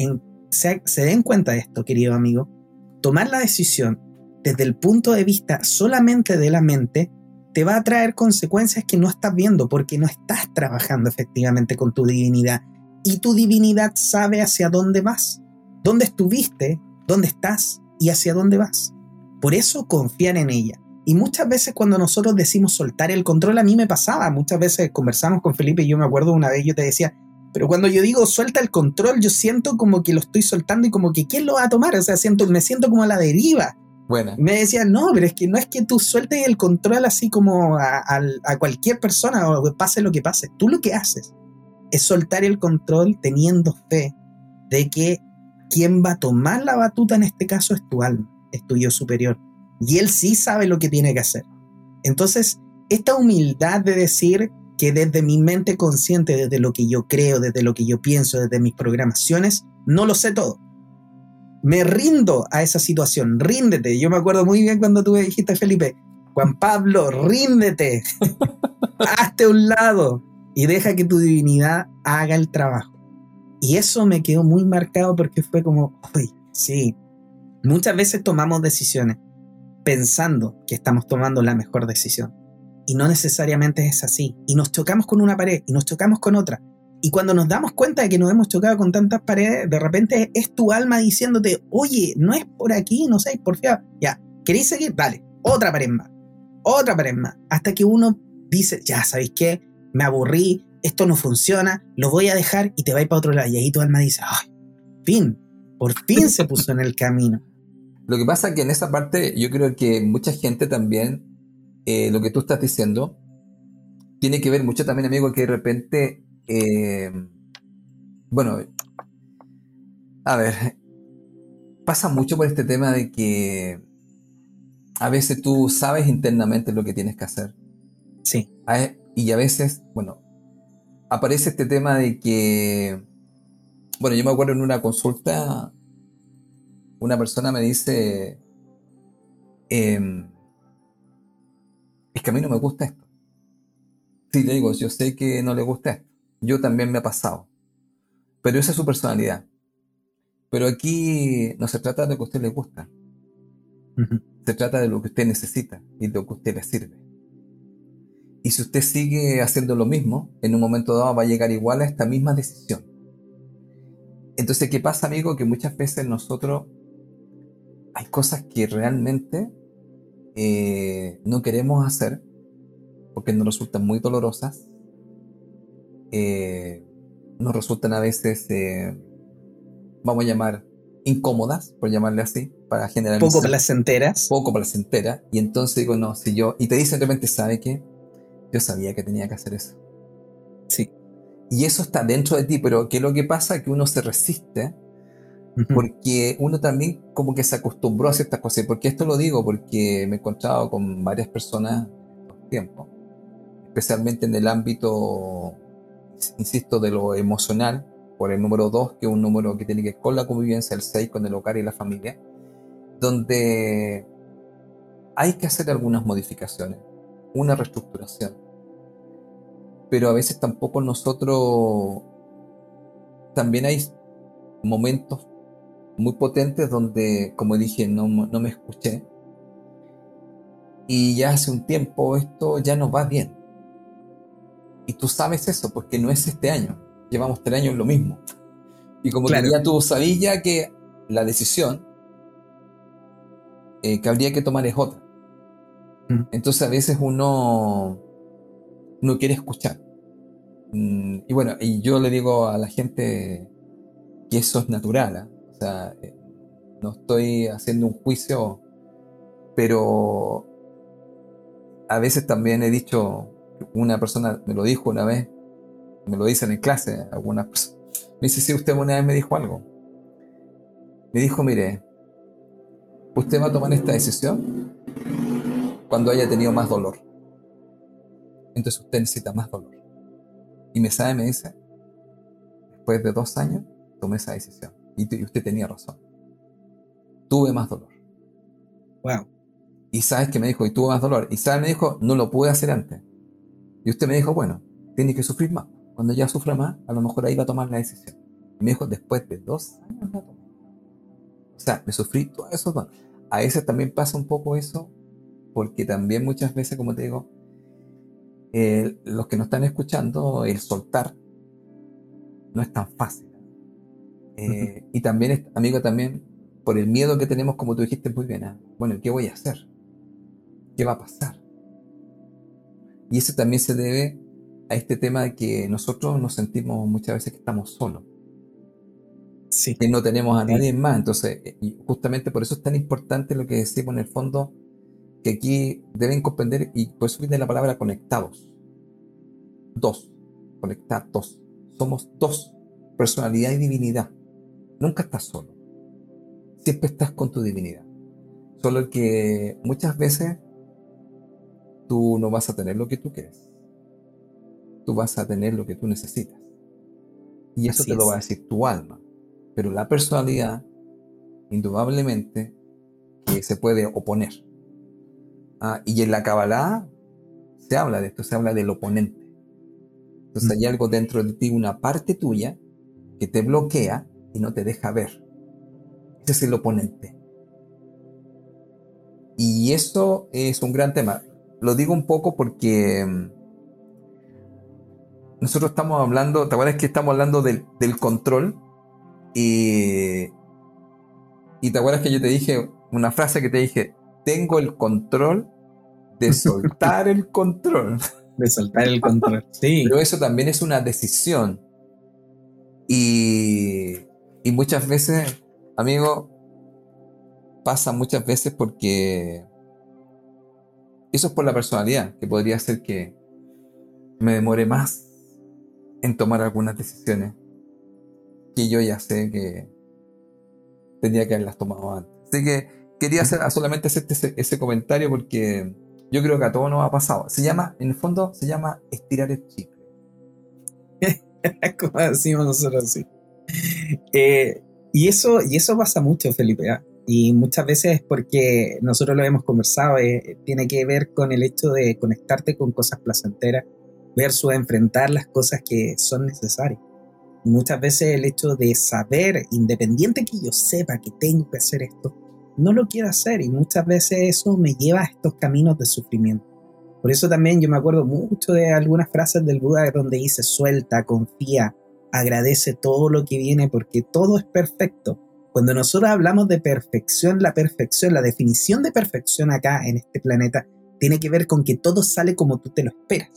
[0.50, 2.50] se, se den cuenta de esto, querido amigo,
[3.02, 4.00] tomar la decisión
[4.44, 7.12] desde el punto de vista solamente de la mente
[7.54, 11.94] te va a traer consecuencias que no estás viendo porque no estás trabajando efectivamente con
[11.94, 12.62] tu divinidad
[13.04, 15.42] y tu divinidad sabe hacia dónde vas,
[15.84, 18.94] dónde estuviste, dónde estás y hacia dónde vas.
[19.42, 20.80] Por eso confían en ella.
[21.06, 24.92] Y muchas veces cuando nosotros decimos soltar el control, a mí me pasaba, muchas veces
[24.94, 27.14] conversamos con Felipe y yo me acuerdo una vez, yo te decía,
[27.54, 30.92] pero cuando yo digo suelta el control, yo siento como que lo estoy soltando y
[30.92, 31.94] como que ¿quién lo va a tomar?
[31.96, 33.78] O sea, siento, me siento como a la deriva.
[34.08, 34.34] Bueno.
[34.38, 37.78] Me decía, no, pero es que no es que tú sueltes el control así como
[37.78, 38.04] a,
[38.46, 40.50] a cualquier persona o pase lo que pase.
[40.58, 41.34] Tú lo que haces
[41.94, 44.16] es soltar el control teniendo fe
[44.70, 45.20] de que
[45.70, 48.90] quien va a tomar la batuta en este caso es tu alma, es tu yo
[48.90, 49.38] superior.
[49.80, 51.44] Y él sí sabe lo que tiene que hacer.
[52.02, 57.40] Entonces, esta humildad de decir que desde mi mente consciente, desde lo que yo creo,
[57.40, 60.60] desde lo que yo pienso, desde mis programaciones, no lo sé todo.
[61.62, 64.00] Me rindo a esa situación, ríndete.
[64.00, 65.96] Yo me acuerdo muy bien cuando tú me dijiste, Felipe,
[66.34, 68.02] Juan Pablo, ríndete,
[68.98, 70.24] hazte un lado,
[70.56, 72.92] y deja que tu divinidad haga el trabajo.
[73.62, 76.96] Y eso me quedó muy marcado porque fue como, uy, sí,
[77.64, 79.18] muchas veces tomamos decisiones
[79.86, 82.34] pensando que estamos tomando la mejor decisión.
[82.86, 84.36] y no necesariamente es así.
[84.48, 86.62] Y nos chocamos con una pared y nos chocamos con otra.
[87.02, 90.32] Y cuando nos damos cuenta de que nos hemos chocado con tantas paredes, de repente
[90.34, 94.70] es tu alma diciéndote, oye, no es por aquí, no sé, por fin, ya, ¿queréis
[94.70, 94.96] seguir?
[94.96, 96.10] Dale, otra pared más,
[96.64, 98.18] otra pared más, hasta que uno
[98.50, 99.62] dice, ya, ¿sabéis qué?
[99.94, 103.50] Me aburrí, esto no funciona, lo voy a dejar y te va para otro lado.
[103.50, 104.52] Y ahí tu alma dice, ay,
[105.06, 105.40] fin,
[105.78, 107.42] por fin se puso en el camino.
[108.08, 111.24] Lo que pasa es que en esa parte yo creo que mucha gente también,
[111.86, 113.18] eh, lo que tú estás diciendo,
[114.20, 117.12] tiene que ver mucho también, amigo, que de repente, eh,
[118.30, 118.58] bueno,
[120.26, 120.54] a ver,
[121.86, 123.82] pasa mucho por este tema de que
[125.00, 127.56] a veces tú sabes internamente lo que tienes que hacer.
[128.24, 128.50] Sí.
[129.16, 130.22] Y a veces, bueno,
[131.10, 133.04] aparece este tema de que,
[134.00, 135.72] bueno, yo me acuerdo en una consulta,
[137.00, 138.40] una persona me dice,
[139.70, 140.28] em,
[142.14, 143.04] es que a mí no me gusta esto.
[144.32, 146.10] Sí, le digo, yo sé que no le gusta esto.
[146.42, 147.48] Yo también me ha pasado.
[148.42, 149.46] Pero esa es su personalidad.
[150.50, 152.90] Pero aquí no se trata de lo que a usted le gusta.
[154.46, 157.03] Se trata de lo que usted necesita y de lo que a usted le sirve.
[158.44, 161.82] Y si usted sigue haciendo lo mismo, en un momento dado va a llegar igual
[161.82, 162.86] a esta misma decisión.
[164.36, 165.38] Entonces, ¿qué pasa, amigo?
[165.38, 166.66] Que muchas veces nosotros
[167.94, 169.50] hay cosas que realmente
[170.36, 172.22] eh, no queremos hacer
[173.14, 174.68] porque nos resultan muy dolorosas,
[176.12, 176.84] eh,
[177.40, 178.98] nos resultan a veces, eh,
[180.04, 180.66] vamos a llamar,
[181.06, 183.20] incómodas, por llamarle así, para generar...
[183.20, 184.28] Poco placenteras.
[184.28, 185.22] Poco placenteras.
[185.32, 186.56] Y entonces digo, no, si yo...
[186.60, 187.84] Y te dicen de repente, ¿sabe qué?
[188.54, 189.76] Yo sabía que tenía que hacer eso.
[190.68, 190.92] Sí.
[191.50, 193.64] Y eso está dentro de ti, pero ¿qué es lo que pasa?
[193.64, 194.76] Que uno se resiste
[195.74, 198.66] porque uno también como que se acostumbró a ciertas cosas.
[198.66, 199.44] ¿Por qué esto lo digo?
[199.44, 202.88] Porque me he encontrado con varias personas en tiempo,
[203.68, 205.54] especialmente en el ámbito,
[206.38, 207.86] insisto, de lo emocional,
[208.18, 210.76] por el número 2, que es un número que tiene que ver con la convivencia,
[210.76, 212.20] el 6 con el hogar y la familia,
[213.00, 214.08] donde
[215.16, 216.80] hay que hacer algunas modificaciones,
[217.34, 218.43] una reestructuración
[219.94, 222.02] pero a veces tampoco nosotros,
[223.36, 223.78] también hay
[224.64, 225.28] momentos
[225.98, 229.06] muy potentes donde, como dije, no, no me escuché.
[230.88, 233.38] Y ya hace un tiempo esto ya no va bien.
[234.88, 236.76] Y tú sabes eso, porque no es este año.
[237.12, 238.18] Llevamos tres años lo mismo.
[239.04, 240.74] Y como que ya tú sabías que
[241.08, 241.86] la decisión
[243.84, 245.00] eh, que habría que tomar es otra.
[246.10, 246.30] Mm.
[246.32, 248.00] Entonces a veces uno
[249.04, 249.83] no quiere escuchar.
[250.74, 253.48] Mm, y bueno, y yo le digo a la gente
[254.30, 255.16] que eso es natural.
[255.18, 255.28] ¿ah?
[255.52, 256.16] O sea, eh,
[256.82, 258.60] no estoy haciendo un juicio,
[259.56, 260.46] pero
[261.88, 263.30] a veces también he dicho,
[263.74, 265.30] una persona me lo dijo una vez,
[266.08, 267.80] me lo dicen en clase, algunas personas.
[268.20, 269.62] Me dice, sí, usted una vez me dijo algo.
[271.14, 271.84] Me dijo, mire,
[273.16, 274.74] usted va a tomar esta decisión
[275.88, 276.98] cuando haya tenido más dolor.
[278.56, 279.83] Entonces usted necesita más dolor.
[280.74, 281.56] Y me sabe, me dice,
[282.72, 283.64] después de dos años,
[284.02, 284.74] tomé esa decisión.
[284.98, 285.98] Y, usted tenía razón.
[287.30, 287.90] Tuve más dolor.
[289.04, 289.28] Wow.
[289.92, 291.28] Y sabes que me dijo, y tuve más dolor.
[291.30, 293.02] Y sabes, me dijo, no lo pude hacer antes.
[293.86, 294.62] Y usted me dijo, bueno,
[294.96, 295.68] tiene que sufrir más.
[295.96, 298.18] Cuando ya sufra más, a lo mejor ahí va a tomar la decisión.
[298.60, 300.42] Y me dijo, después de dos años la tomé.
[301.56, 302.98] O sea, me sufrí todos esos dolores.
[303.30, 304.90] A veces también pasa un poco eso,
[305.54, 307.30] porque también muchas veces, como te digo,
[308.54, 311.16] los que nos están escuchando, el soltar
[312.54, 313.28] no es tan fácil.
[314.38, 316.24] Eh, y también, amigo, también
[316.64, 318.60] por el miedo que tenemos, como tú dijiste muy bien, ¿ah?
[318.78, 319.68] bueno, ¿qué voy a hacer?
[320.78, 321.40] ¿Qué va a pasar?
[323.12, 324.20] Y eso también se debe
[324.70, 328.04] a este tema de que nosotros nos sentimos muchas veces que estamos solos.
[329.50, 329.76] Sí.
[329.76, 330.98] Que no tenemos a nadie más.
[330.98, 334.52] Entonces, eh, justamente por eso es tan importante lo que decimos en el fondo,
[335.24, 338.50] que aquí deben comprender, y por eso viene la palabra conectados.
[339.76, 340.12] Dos,
[340.60, 341.42] conectados.
[341.78, 342.54] Somos dos,
[342.98, 344.10] personalidad y divinidad.
[344.80, 345.50] Nunca estás solo.
[346.60, 347.86] Siempre estás con tu divinidad.
[348.62, 350.38] Solo que muchas veces
[351.88, 353.50] tú no vas a tener lo que tú quieres.
[354.86, 356.40] Tú vas a tener lo que tú necesitas.
[357.56, 359.00] Y eso te lo va a decir tu alma.
[359.56, 360.66] Pero la personalidad,
[361.50, 362.54] indudablemente,
[363.26, 364.34] que se puede oponer.
[365.66, 366.90] Ah, y en la Kabbalah
[367.58, 369.26] se habla de esto, se habla del oponente.
[370.28, 372.58] Entonces hay algo dentro de ti, una parte tuya,
[373.18, 375.24] que te bloquea y no te deja ver.
[376.24, 377.18] Ese es el oponente.
[379.38, 381.24] Y eso es un gran tema.
[381.62, 383.32] lo digo un poco porque mm,
[385.40, 387.66] nosotros estamos hablando, ¿te acuerdas que estamos hablando del,
[388.02, 388.60] control?
[389.34, 390.28] Y,
[391.62, 393.96] y te acuerdas que yo te dije una frase que te dije,
[394.26, 395.53] tengo el control
[396.28, 397.98] de soltar el control.
[398.38, 399.84] De soltar el control, sí.
[399.84, 401.62] Pero eso también es una decisión.
[402.88, 403.94] Y,
[404.44, 405.44] y muchas veces,
[405.78, 406.32] amigo,
[407.64, 409.46] pasa muchas veces porque
[411.12, 413.16] eso es por la personalidad, que podría ser que
[414.20, 415.08] me demore más
[416.02, 417.36] en tomar algunas decisiones
[418.56, 419.70] que yo ya sé que
[421.02, 422.12] tendría que haberlas tomado antes.
[422.32, 422.68] Así que
[423.00, 425.76] quería hacer, solamente hacer ese, comentario porque
[426.12, 427.26] yo creo que a todos nos ha pasado.
[427.30, 429.76] Se llama, en el fondo, se llama estirar el chicle.
[431.80, 433.06] Como decimos nosotros, sí.
[434.14, 436.70] Eh, y, eso, y eso pasa mucho, Felipe.
[436.70, 436.84] ¿ah?
[437.06, 441.72] Y muchas veces porque nosotros lo hemos conversado, eh, tiene que ver con el hecho
[441.72, 443.66] de conectarte con cosas placenteras
[444.16, 446.80] versus enfrentar las cosas que son necesarias.
[447.44, 452.16] Muchas veces el hecho de saber, independiente que yo sepa que tengo que hacer esto,
[452.58, 456.46] no lo quiero hacer y muchas veces eso me lleva a estos caminos de sufrimiento.
[457.02, 461.04] Por eso también yo me acuerdo mucho de algunas frases del Buda donde dice suelta,
[461.04, 461.76] confía,
[462.12, 465.20] agradece todo lo que viene porque todo es perfecto.
[465.52, 470.66] Cuando nosotros hablamos de perfección, la perfección, la definición de perfección acá en este planeta
[471.00, 473.30] tiene que ver con que todo sale como tú te lo esperas.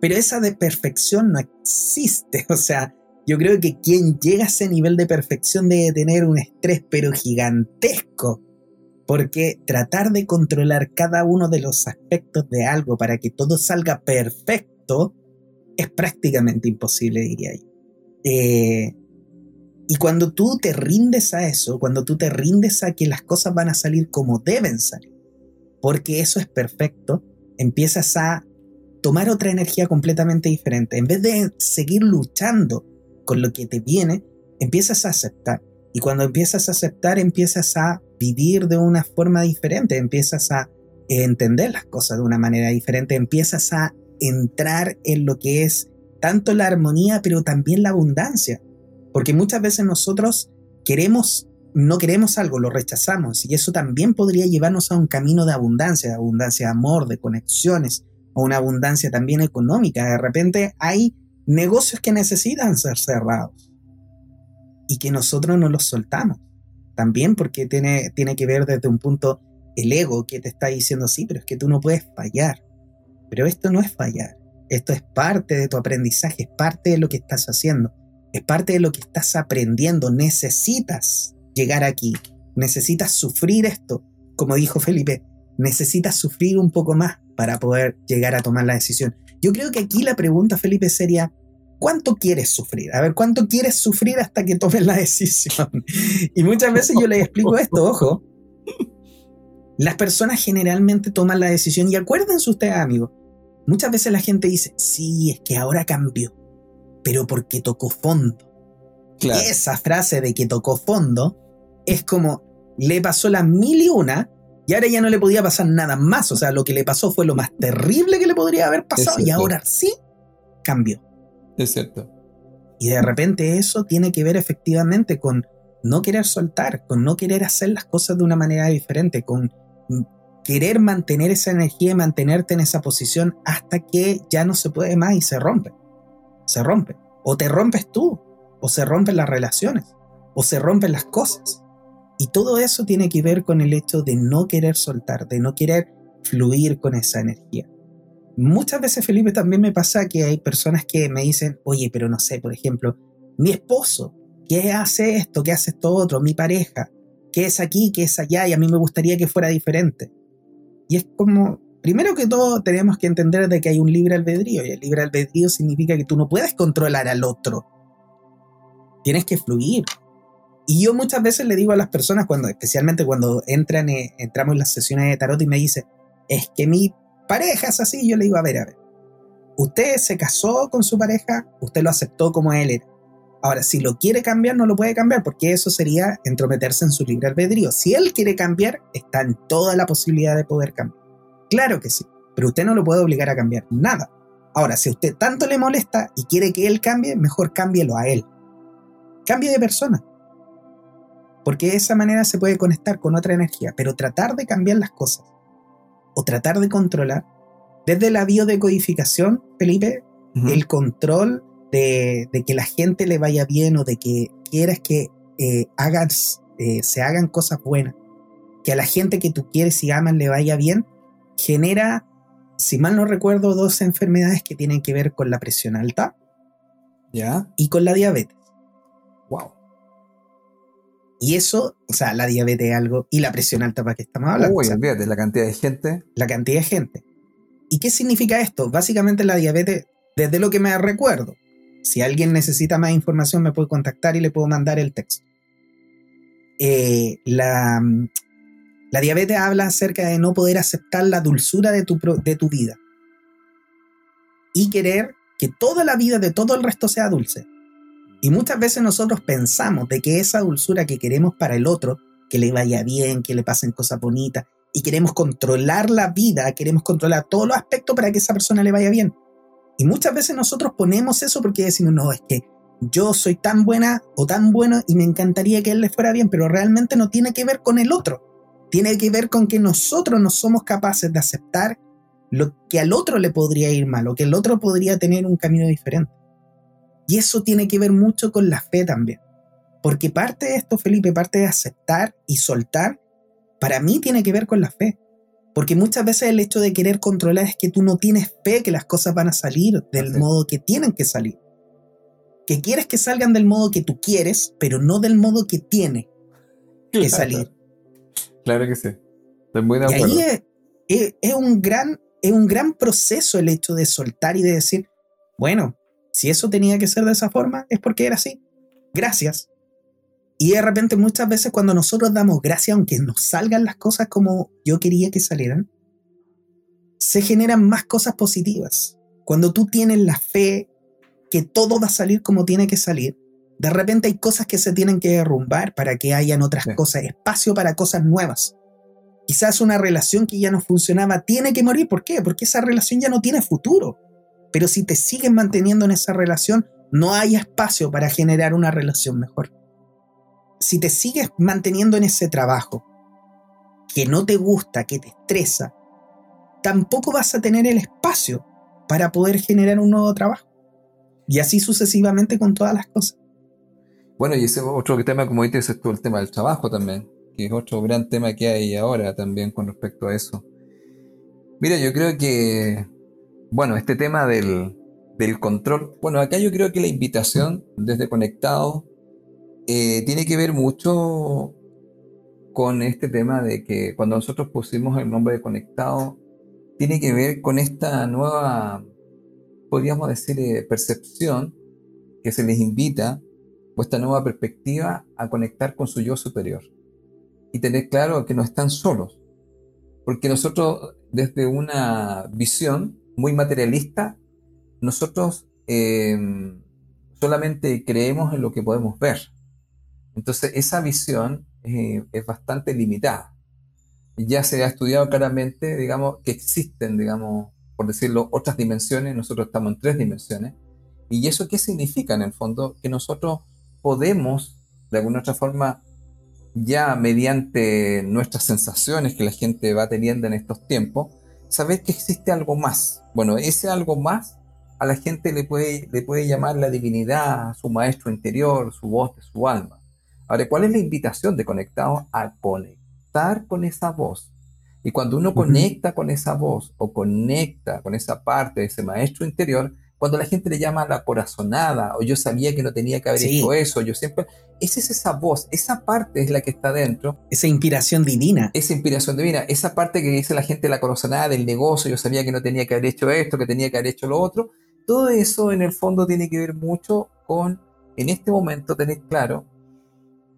[0.00, 2.46] Pero esa de perfección no existe.
[2.50, 2.94] O sea,
[3.28, 7.12] yo creo que quien llega a ese nivel de perfección debe tener un estrés pero
[7.12, 8.42] gigantesco.
[9.06, 14.02] Porque tratar de controlar cada uno de los aspectos de algo para que todo salga
[14.02, 15.14] perfecto
[15.76, 17.66] es prácticamente imposible, diría yo.
[18.24, 18.96] Eh,
[19.88, 23.54] y cuando tú te rindes a eso, cuando tú te rindes a que las cosas
[23.54, 25.12] van a salir como deben salir,
[25.82, 27.22] porque eso es perfecto,
[27.58, 28.44] empiezas a
[29.02, 30.96] tomar otra energía completamente diferente.
[30.96, 32.84] En vez de seguir luchando
[33.28, 34.24] con lo que te viene,
[34.58, 35.62] empiezas a aceptar.
[35.92, 40.70] Y cuando empiezas a aceptar, empiezas a vivir de una forma diferente, empiezas a
[41.10, 45.90] entender las cosas de una manera diferente, empiezas a entrar en lo que es
[46.22, 48.62] tanto la armonía, pero también la abundancia.
[49.12, 50.50] Porque muchas veces nosotros
[50.86, 53.44] queremos, no queremos algo, lo rechazamos.
[53.44, 57.18] Y eso también podría llevarnos a un camino de abundancia, de abundancia de amor, de
[57.18, 60.12] conexiones, o una abundancia también económica.
[60.12, 61.14] De repente hay
[61.48, 63.72] negocios que necesitan ser cerrados
[64.86, 66.38] y que nosotros no los soltamos.
[66.94, 69.40] También porque tiene, tiene que ver desde un punto
[69.74, 72.62] el ego que te está diciendo, sí, pero es que tú no puedes fallar.
[73.30, 74.36] Pero esto no es fallar.
[74.68, 77.94] Esto es parte de tu aprendizaje, es parte de lo que estás haciendo,
[78.34, 80.10] es parte de lo que estás aprendiendo.
[80.10, 82.12] Necesitas llegar aquí,
[82.56, 84.04] necesitas sufrir esto.
[84.36, 85.22] Como dijo Felipe,
[85.56, 89.16] necesitas sufrir un poco más para poder llegar a tomar la decisión.
[89.40, 91.32] Yo creo que aquí la pregunta, Felipe, sería,
[91.78, 92.94] ¿cuánto quieres sufrir?
[92.94, 95.68] A ver, ¿cuánto quieres sufrir hasta que tomes la decisión?
[96.34, 98.22] Y muchas veces yo les explico esto, ojo.
[99.78, 103.10] Las personas generalmente toman la decisión y acuérdense ustedes, amigos,
[103.68, 106.34] Muchas veces la gente dice, sí, es que ahora cambió,
[107.04, 108.38] pero porque tocó fondo.
[109.20, 111.36] Esa frase de que tocó fondo
[111.84, 114.30] es como le pasó la mil y una
[114.66, 116.32] y ahora ya no le podía pasar nada más.
[116.32, 119.18] O sea, lo que le pasó fue lo más terrible que le podría haber pasado
[119.20, 119.92] y ahora sí
[120.64, 121.02] cambió.
[121.58, 121.74] Es.
[122.80, 125.46] Y de repente eso tiene que ver efectivamente con
[125.82, 129.52] no querer soltar, con no querer hacer las cosas de una manera diferente, con
[130.44, 134.96] querer mantener esa energía y mantenerte en esa posición hasta que ya no se puede
[134.96, 135.72] más y se rompe.
[136.46, 136.96] Se rompe.
[137.24, 138.20] O te rompes tú,
[138.60, 139.84] o se rompen las relaciones,
[140.34, 141.62] o se rompen las cosas.
[142.18, 145.54] Y todo eso tiene que ver con el hecho de no querer soltar, de no
[145.54, 145.92] querer
[146.24, 147.68] fluir con esa energía.
[148.40, 152.20] Muchas veces, Felipe, también me pasa que hay personas que me dicen, oye, pero no
[152.20, 152.96] sé, por ejemplo,
[153.36, 154.14] mi esposo,
[154.48, 155.42] ¿qué hace esto?
[155.42, 156.20] ¿Qué hace esto otro?
[156.20, 156.88] Mi pareja,
[157.32, 157.90] ¿qué es aquí?
[157.92, 158.46] ¿Qué es allá?
[158.46, 160.12] Y a mí me gustaría que fuera diferente.
[160.88, 164.64] Y es como, primero que todo, tenemos que entender de que hay un libre albedrío,
[164.64, 167.66] y el libre albedrío significa que tú no puedes controlar al otro.
[169.02, 169.82] Tienes que fluir.
[170.68, 174.52] Y yo muchas veces le digo a las personas, cuando, especialmente cuando entran, eh, entramos
[174.52, 175.86] en las sesiones de tarot y me dice,
[176.28, 176.94] es que mi
[177.28, 178.76] pareja es así, yo le digo, a ver, a ver,
[179.56, 182.86] usted se casó con su pareja, usted lo aceptó como él era.
[183.40, 187.04] Ahora, si lo quiere cambiar, no lo puede cambiar, porque eso sería entrometerse en su
[187.04, 187.70] libre albedrío.
[187.70, 191.04] Si él quiere cambiar, está en toda la posibilidad de poder cambiar.
[191.48, 192.04] Claro que sí,
[192.34, 194.10] pero usted no lo puede obligar a cambiar nada.
[194.54, 198.08] Ahora, si a usted tanto le molesta y quiere que él cambie, mejor cámbielo a
[198.08, 198.24] él.
[199.24, 200.02] Cambie de persona.
[201.44, 204.90] Porque de esa manera se puede conectar con otra energía, pero tratar de cambiar las
[204.90, 205.24] cosas
[206.18, 207.24] o tratar de controlar
[207.86, 210.02] desde la biodecodificación, Felipe,
[210.48, 215.06] el control de, que la gente le vaya bien o de que quieras que
[215.38, 217.94] eh, hagas, eh, se hagan cosas buenas,
[218.64, 220.86] que a la gente que tú quieres y amas le vaya bien,
[221.36, 222.04] genera,
[222.56, 226.16] si mal no recuerdo, dos enfermedades que tienen que ver con la presión alta
[227.12, 227.46] ¿Ya?
[227.56, 228.36] y con la diabetes.
[231.20, 234.30] Y eso, o sea, la diabetes es algo, y la presión alta, ¿para qué estamos
[234.30, 234.54] hablando?
[234.56, 236.04] Uy, O sea, olvídate, la cantidad de gente.
[236.14, 237.04] la cantidad de gente.
[237.70, 238.70] ¿Y qué significa esto?
[238.70, 241.34] Básicamente la diabetes, desde lo que me recuerdo,
[241.82, 245.24] si alguien necesita más información me puede contactar y le puedo mandar el texto.
[246.60, 247.80] Eh, la,
[248.90, 252.76] la diabetes habla acerca de no poder aceptar la dulzura de tu, de tu vida
[254.54, 257.46] y querer que toda la vida de todo el resto sea dulce.
[258.20, 261.98] Y muchas veces nosotros pensamos de que esa dulzura que queremos para el otro,
[262.28, 266.82] que le vaya bien, que le pasen cosas bonitas, y queremos controlar la vida, queremos
[266.82, 269.14] controlar todos los aspectos para que esa persona le vaya bien.
[269.78, 272.42] Y muchas veces nosotros ponemos eso porque decimos, no, es que
[272.80, 276.28] yo soy tan buena o tan bueno y me encantaría que él le fuera bien,
[276.28, 278.22] pero realmente no tiene que ver con el otro.
[278.70, 281.78] Tiene que ver con que nosotros no somos capaces de aceptar
[282.30, 285.36] lo que al otro le podría ir mal o que el otro podría tener un
[285.36, 286.12] camino diferente.
[287.08, 289.18] Y eso tiene que ver mucho con la fe también.
[289.82, 293.00] Porque parte de esto, Felipe, parte de aceptar y soltar,
[293.60, 294.98] para mí tiene que ver con la fe.
[295.54, 298.70] Porque muchas veces el hecho de querer controlar es que tú no tienes fe que
[298.70, 301.38] las cosas van a salir del modo que tienen que salir.
[302.46, 306.08] Que quieres que salgan del modo que tú quieres, pero no del modo que tiene
[306.92, 307.50] que salir.
[308.44, 308.88] Claro que sí.
[309.46, 310.04] Estoy muy de Y acuerdo.
[310.14, 310.42] ahí es,
[310.88, 314.86] es- es un gran, es un gran proceso el hecho de soltar y de decir,
[315.38, 315.76] bueno,
[316.12, 318.42] si eso tenía que ser de esa forma, es porque era así.
[318.94, 319.48] Gracias.
[320.38, 324.50] Y de repente muchas veces cuando nosotros damos gracias, aunque nos salgan las cosas como
[324.64, 325.70] yo quería que salieran,
[326.98, 328.96] se generan más cosas positivas.
[329.24, 330.70] Cuando tú tienes la fe
[331.30, 333.18] que todo va a salir como tiene que salir,
[333.58, 336.74] de repente hay cosas que se tienen que derrumbar para que hayan otras Sí.
[336.76, 338.54] cosas, espacio para cosas nuevas.
[339.26, 341.88] Quizás una relación que ya no funcionaba tiene que morir.
[341.88, 342.22] ¿Por qué?
[342.22, 343.98] Porque esa relación ya no tiene futuro.
[344.52, 349.18] Pero si te sigues manteniendo en esa relación, no hay espacio para generar una relación
[349.18, 349.52] mejor.
[350.60, 352.84] Si te sigues manteniendo en ese trabajo
[353.94, 355.74] que no te gusta, que te estresa,
[356.62, 358.44] tampoco vas a tener el espacio
[358.88, 360.48] para poder generar un nuevo trabajo.
[361.26, 363.18] Y así sucesivamente con todas las cosas.
[364.18, 367.46] Bueno, y ese otro tema, como dices, es todo el tema del trabajo también, que
[367.46, 370.42] es otro gran tema que hay ahora también con respecto a eso.
[371.60, 372.86] Mira, yo creo que,
[373.50, 374.76] bueno, este tema del,
[375.18, 378.84] del control, bueno, acá yo creo que la invitación desde Conectado
[379.66, 381.54] eh, tiene que ver mucho
[382.52, 386.18] con este tema de que cuando nosotros pusimos el nombre de Conectado,
[386.78, 388.84] tiene que ver con esta nueva,
[389.70, 391.54] podríamos decir, eh, percepción
[392.22, 393.20] que se les invita
[393.76, 396.62] o esta nueva perspectiva a conectar con su yo superior
[397.52, 399.20] y tener claro que no están solos.
[400.04, 404.16] Porque nosotros, desde una visión muy materialista,
[404.80, 406.16] nosotros eh,
[407.20, 409.18] solamente creemos en lo que podemos ver.
[410.14, 413.34] Entonces, esa visión eh, es bastante limitada.
[414.16, 419.16] Ya se ha estudiado claramente, digamos, que existen, digamos, por decirlo, otras dimensiones.
[419.16, 420.54] Nosotros estamos en tres dimensiones.
[421.10, 422.76] ¿Y eso qué significa en el fondo?
[422.80, 423.40] Que nosotros
[423.82, 424.60] podemos,
[424.92, 425.82] de alguna otra forma,
[426.54, 431.17] ya mediante nuestras sensaciones que la gente va teniendo en estos tiempos,
[431.48, 433.02] saber que existe algo más.
[433.14, 434.38] Bueno, ese algo más
[434.78, 439.16] a la gente le puede, le puede llamar la divinidad, su maestro interior, su voz
[439.16, 439.80] de su alma.
[440.28, 442.04] Ahora, ¿cuál es la invitación de conectados?
[442.12, 444.32] A conectar con esa voz.
[444.84, 449.26] Y cuando uno conecta con esa voz o conecta con esa parte de ese maestro
[449.26, 453.08] interior, cuando la gente le llama la corazonada, o yo sabía que no tenía que
[453.08, 453.38] haber Sí.
[453.40, 454.26] hecho eso, yo siempre.
[454.60, 458.50] Esa es esa voz, esa parte es la que está dentro, Esa inspiración divina.
[458.54, 462.24] esa inspiración divina, esa parte que dice la gente la corazonada del negocio, yo sabía
[462.24, 464.50] que no tenía que haber hecho esto, que tenía que haber hecho lo otro.
[464.86, 467.60] Todo eso en el fondo tiene que ver mucho con,
[467.96, 469.44] en este momento, tener claro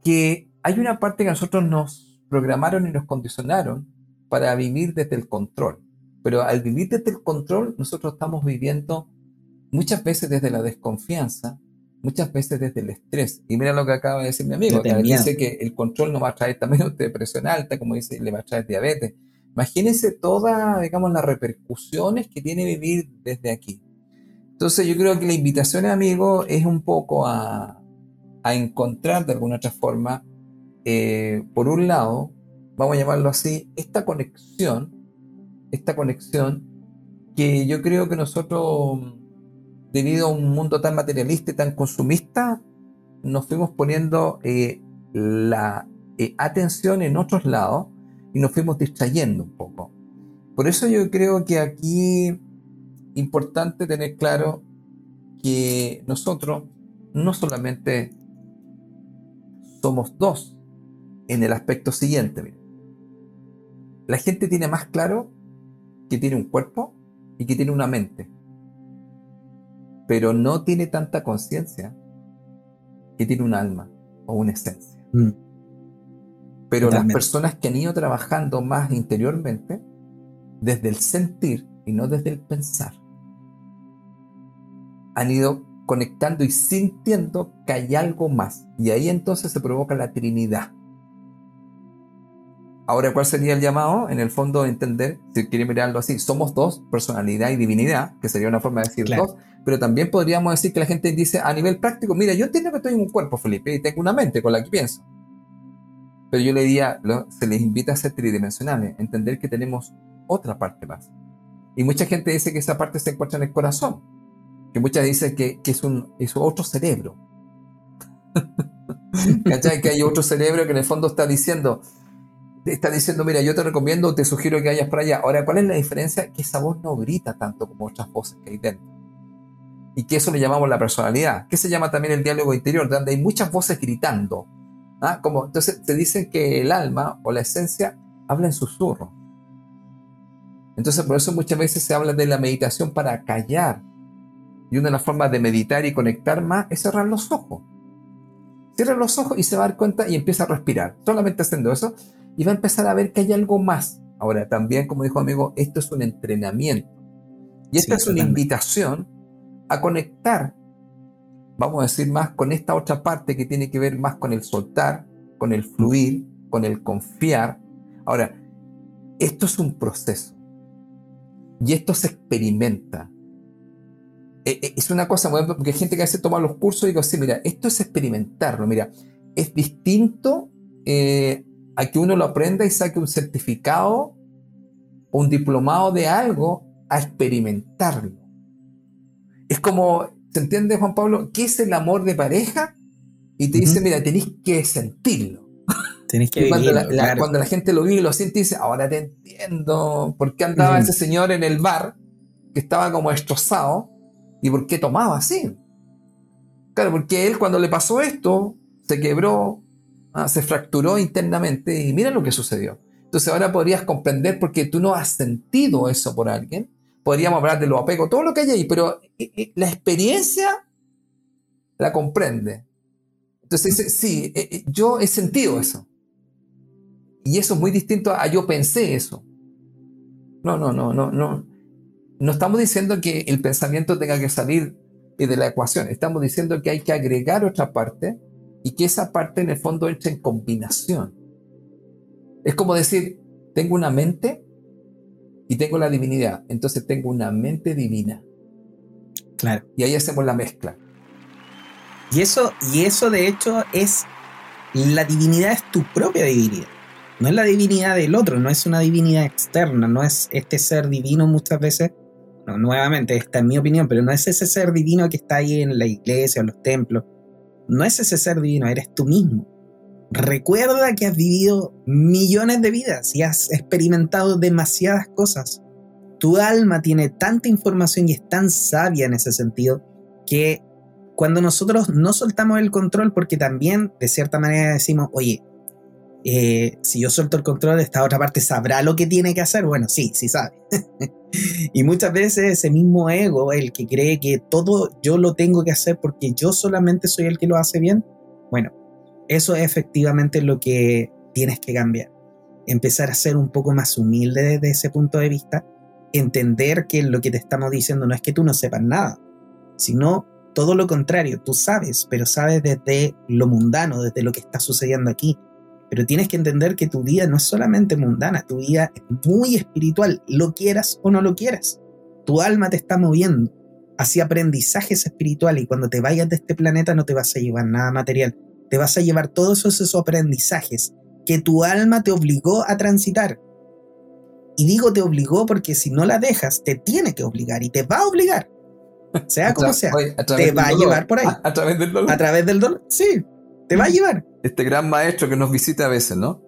[0.02, 3.86] que hay una parte que nosotros nos programaron y nos condicionaron
[4.28, 5.80] para vivir desde el control.
[6.22, 9.08] Pero al vivir desde el control, nosotros estamos viviendo
[9.70, 11.58] muchas veces desde la desconfianza,
[12.02, 13.42] muchas veces desde el estrés.
[13.48, 16.20] Y mira lo que acaba de decir mi amigo, que dice que el control no
[16.20, 19.14] va a traer también usted depresión alta, como dice, le va a traer diabetes.
[19.52, 23.82] Imagínense todas, digamos, las repercusiones que tiene vivir desde aquí.
[24.52, 27.80] Entonces yo creo que la invitación, amigo, es un poco a,
[28.42, 30.24] a encontrar de alguna otra forma,
[30.84, 32.32] eh, por un lado,
[32.76, 34.94] vamos a llamarlo así, esta conexión,
[35.70, 36.66] esta conexión
[37.36, 39.14] que yo creo que nosotros,
[39.92, 42.62] debido a un mundo tan materialista y tan consumista,
[43.22, 44.82] nos fuimos poniendo eh,
[45.12, 45.88] la
[46.18, 47.88] eh, atención en otros lados
[48.32, 49.92] y nos fuimos distrayendo un poco.
[50.54, 52.40] Por eso yo creo que aquí
[53.14, 54.62] importante tener claro
[55.42, 56.64] que nosotros
[57.12, 58.14] no solamente
[59.82, 60.56] somos dos
[61.28, 62.54] en el aspecto siguiente.
[64.06, 65.30] La gente tiene más claro
[66.08, 66.94] que tiene un cuerpo
[67.38, 68.28] y que tiene una mente,
[70.10, 71.94] pero no tiene tanta conciencia
[73.16, 73.88] que tiene un alma
[74.26, 75.06] o una esencia.
[75.12, 75.30] Mm.
[76.68, 79.80] Pero las personas que han ido trabajando más interiormente,
[80.60, 82.92] desde el sentir y no desde el pensar,
[85.14, 88.66] han ido conectando y sintiendo que hay algo más.
[88.80, 90.72] Y ahí entonces se provoca la Trinidad.
[92.90, 94.08] Ahora, ¿cuál sería el llamado?
[94.10, 98.48] En el fondo, entender, si quiere mirarlo así, somos dos, personalidad y divinidad, que sería
[98.48, 101.78] una forma de decir dos, pero también podríamos decir que la gente dice a nivel
[101.78, 104.50] práctico, mira, yo entiendo que estoy en un cuerpo, Felipe, y tengo una mente con
[104.50, 105.04] la que pienso.
[106.32, 109.94] Pero yo le diría, se les invita a ser tridimensionales, entender que tenemos
[110.26, 111.12] otra parte más.
[111.76, 114.02] Y mucha gente dice que esa parte se encuentra en el corazón,
[114.74, 117.14] que muchas dicen que, es, un, es otro cerebro.
[119.44, 119.80] ¿Cachai?
[119.80, 121.82] Que hay otro cerebro que en el fondo está diciendo,
[122.64, 125.20] está diciendo, mira, yo te recomiendo, te sugiero que vayas para allá.
[125.22, 126.32] Ahora, ¿cuál es la diferencia?
[126.32, 128.86] Que esa voz no grita tanto como otras voces que hay dentro.
[129.94, 133.12] Y que eso le llamamos la personalidad, que se llama también el diálogo interior, donde
[133.12, 134.46] hay muchas voces gritando.
[135.00, 135.20] ¿ah?
[135.22, 137.98] Como, entonces se dicen que el alma o la esencia
[138.28, 139.12] habla en susurro.
[140.76, 143.82] Entonces por eso muchas veces se habla de la meditación para callar.
[144.70, 147.62] Y una de las formas de meditar y conectar más es cerrar los ojos.
[148.76, 150.96] Cierra los ojos y se va a dar cuenta y empieza a respirar.
[151.04, 151.94] Solamente haciendo eso
[152.36, 154.00] y va a empezar a ver que hay algo más.
[154.18, 156.88] Ahora, también, como dijo amigo, esto es un entrenamiento.
[157.72, 159.08] Y esta es una invitación
[159.68, 160.54] a conectar,
[161.56, 164.42] vamos a decir más, con esta otra parte que tiene que ver más con el
[164.42, 165.06] soltar,
[165.38, 167.60] con el fluir, con el confiar.
[168.04, 168.34] Ahora,
[169.18, 170.34] esto es un proceso.
[171.64, 173.10] Y esto se experimenta.
[174.44, 176.86] E, e, es una cosa, porque hay gente que a veces toma los cursos y
[176.88, 178.90] digo, sí, mira, esto es experimentarlo, mira,
[179.36, 180.50] es distinto
[180.84, 181.44] eh,
[181.76, 184.16] a que uno lo aprenda y saque un certificado
[185.10, 188.18] o un diplomado de algo a experimentarlo.
[189.48, 191.30] Es como, ¿se entiende Juan Pablo?
[191.32, 192.74] ¿Qué es el amor de pareja?
[193.38, 195.48] Y te dice, mira, tenéis que sentirlo.
[196.08, 198.98] Tenéis que cuando, la, cuando la gente lo vive y lo siente, dice, ahora te
[198.98, 201.96] entiendo por qué andaba ese señor en el bar
[202.52, 203.90] que estaba como destrozado
[204.42, 205.56] y por qué tomaba así.
[206.74, 208.56] Claro, porque él cuando le pasó esto,
[208.86, 209.62] se quebró,
[210.12, 212.78] Ah, se fracturó internamente y mira lo que sucedió.
[213.04, 216.70] Entonces ahora podrías comprender porque tú no has sentido eso por alguien.
[217.02, 220.66] Podríamos hablar de lo apego, todo lo que hay ahí, pero eh, eh, la experiencia
[221.78, 222.64] la comprende.
[223.42, 225.86] Entonces sí, eh, yo he sentido eso.
[227.24, 229.24] Y eso es muy distinto a yo pensé eso.
[230.42, 231.46] No, no, no, no, no.
[232.18, 234.76] No estamos diciendo que el pensamiento tenga que salir
[235.16, 235.88] de la ecuación.
[235.88, 238.18] Estamos diciendo que hay que agregar otra parte
[238.62, 241.14] y que esa parte en el fondo entra en combinación.
[242.44, 243.20] Es como decir,
[243.54, 244.44] tengo una mente
[245.48, 248.22] y tengo la divinidad, entonces tengo una mente divina.
[249.36, 249.66] Claro.
[249.76, 250.76] Y ahí hacemos la mezcla.
[252.12, 254.04] Y eso, y eso de hecho es,
[254.74, 256.68] la divinidad es tu propia divinidad.
[257.20, 260.88] No es la divinidad del otro, no es una divinidad externa, no es este ser
[260.88, 261.92] divino muchas veces,
[262.46, 265.60] no, nuevamente, esta es mi opinión, pero no es ese ser divino que está ahí
[265.60, 267.04] en la iglesia o los templos,
[267.70, 269.46] no es ese ser divino, eres tú mismo.
[270.10, 275.62] Recuerda que has vivido millones de vidas y has experimentado demasiadas cosas.
[276.18, 279.82] Tu alma tiene tanta información y es tan sabia en ese sentido
[280.26, 280.60] que
[281.14, 285.42] cuando nosotros no soltamos el control, porque también de cierta manera decimos, oye,
[286.24, 289.64] eh, si yo suelto el control, esta otra parte sabrá lo que tiene que hacer.
[289.64, 290.52] Bueno, sí, sí sabe.
[291.72, 295.70] y muchas veces ese mismo ego, el que cree que todo yo lo tengo que
[295.70, 298.04] hacer porque yo solamente soy el que lo hace bien,
[298.50, 298.72] bueno,
[299.28, 302.10] eso es efectivamente lo que tienes que cambiar.
[302.66, 305.64] Empezar a ser un poco más humilde desde ese punto de vista,
[306.12, 309.18] entender que lo que te estamos diciendo no es que tú no sepas nada,
[309.76, 314.58] sino todo lo contrario, tú sabes, pero sabes desde lo mundano, desde lo que está
[314.58, 315.38] sucediendo aquí
[315.90, 319.56] pero tienes que entender que tu vida no es solamente mundana, tu vida es muy
[319.56, 321.80] espiritual, lo quieras o no lo quieras.
[322.24, 323.52] Tu alma te está moviendo
[323.98, 327.66] hacia aprendizajes espirituales y cuando te vayas de este planeta no te vas a llevar
[327.66, 328.36] nada material,
[328.70, 330.94] te vas a llevar todos esos aprendizajes
[331.26, 333.40] que tu alma te obligó a transitar.
[334.56, 337.82] Y digo te obligó porque si no la dejas, te tiene que obligar y te
[337.82, 338.48] va a obligar.
[339.26, 339.92] Sea como sea,
[340.24, 341.26] te va a llevar por ahí.
[341.42, 342.10] A, través del dolor.
[342.12, 343.24] A través del dolor, sí,
[343.68, 344.24] te va a llevar.
[344.42, 346.42] Este gran maestro que nos visita a veces, ¿no?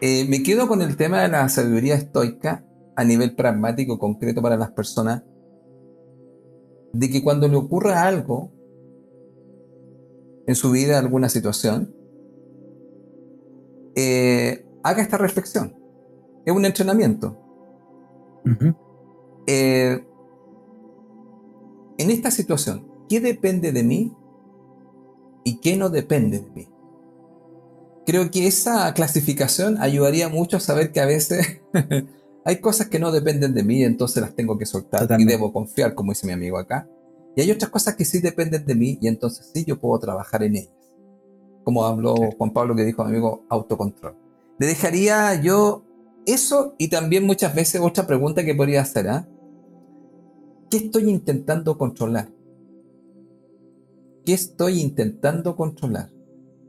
[0.00, 2.64] Eh, me quedo con el tema de la sabiduría estoica
[2.96, 5.22] a nivel pragmático, concreto para las personas,
[6.92, 8.52] de que cuando le ocurra algo
[10.46, 11.94] en su vida, alguna situación,
[13.94, 15.76] eh, haga esta reflexión.
[16.44, 17.38] Es un entrenamiento.
[19.46, 20.04] Eh,
[21.98, 24.12] en esta situación, ¿qué depende de mí
[25.44, 26.68] y qué no depende de mí?
[28.04, 31.60] Creo que esa clasificación ayudaría mucho a saber que a veces
[32.44, 35.94] hay cosas que no dependen de mí, entonces las tengo que soltar y debo confiar,
[35.94, 36.88] como dice mi amigo acá.
[37.36, 40.42] Y hay otras cosas que sí dependen de mí y entonces sí yo puedo trabajar
[40.42, 40.74] en ellas.
[41.64, 44.16] Como habló Juan Pablo que dijo mi amigo, autocontrol.
[44.58, 45.84] Le dejaría yo
[46.26, 49.28] eso y también muchas veces otra pregunta que podría hacer, ¿ah?
[50.70, 52.30] ¿Qué estoy intentando controlar?
[54.24, 56.10] ¿Qué estoy intentando controlar?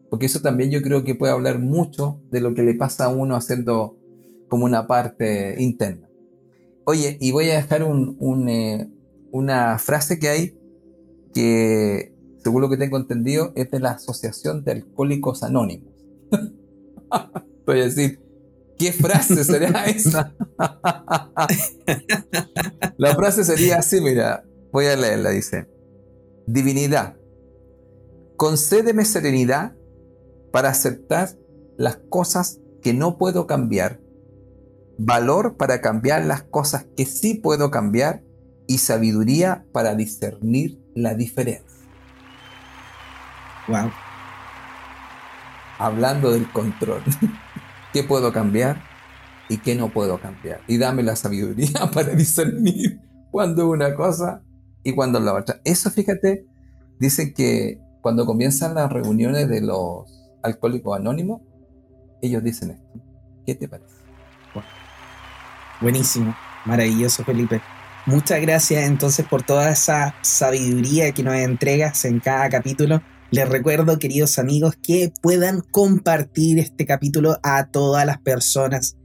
[0.10, 3.10] Porque eso también yo creo que puede hablar mucho de lo que le pasa a
[3.10, 3.98] uno haciendo
[4.48, 6.10] como una parte interna.
[6.86, 8.88] Oye, y voy a dejar eh,
[9.34, 10.60] una frase que hay
[11.34, 15.92] que, según lo que tengo entendido, es de la Asociación de Alcohólicos Anónimos.
[17.66, 18.22] Voy a decir,
[18.78, 20.36] ¿qué frase sería esa?
[22.98, 25.68] la frase sería así, mira, voy a leerla, dice,
[26.46, 27.16] Divinidad,
[28.36, 29.76] concédeme serenidad
[30.52, 31.30] para aceptar
[31.78, 34.00] las cosas que no puedo cambiar,
[34.98, 38.24] valor para cambiar las cosas que sí puedo cambiar
[38.68, 41.88] y sabiduría para discernir la diferencia.
[43.68, 43.92] Wow.
[45.80, 47.02] Hablando del control.
[47.94, 48.82] ¿Qué puedo cambiar
[49.50, 50.62] y qué no puedo cambiar?
[50.68, 53.00] Y dame la sabiduría para discernir
[53.32, 54.42] cuando una cosa
[54.84, 55.62] y cuando la otra.
[55.64, 56.46] Eso, fíjate,
[57.00, 60.06] dicen que cuando comienzan las reuniones de los
[60.42, 61.42] alcohólicos anónimos,
[62.22, 63.00] ellos dicen esto.
[63.46, 63.96] ¿Qué te parece?
[65.82, 66.36] Buenísimo,
[66.66, 67.62] maravilloso, Felipe.
[68.06, 73.02] Muchas gracias entonces por toda esa sabiduría que nos entregas en cada capítulo.
[73.32, 78.98] Les recuerdo, queridos amigos, que puedan compartir este capítulo a todas las personas.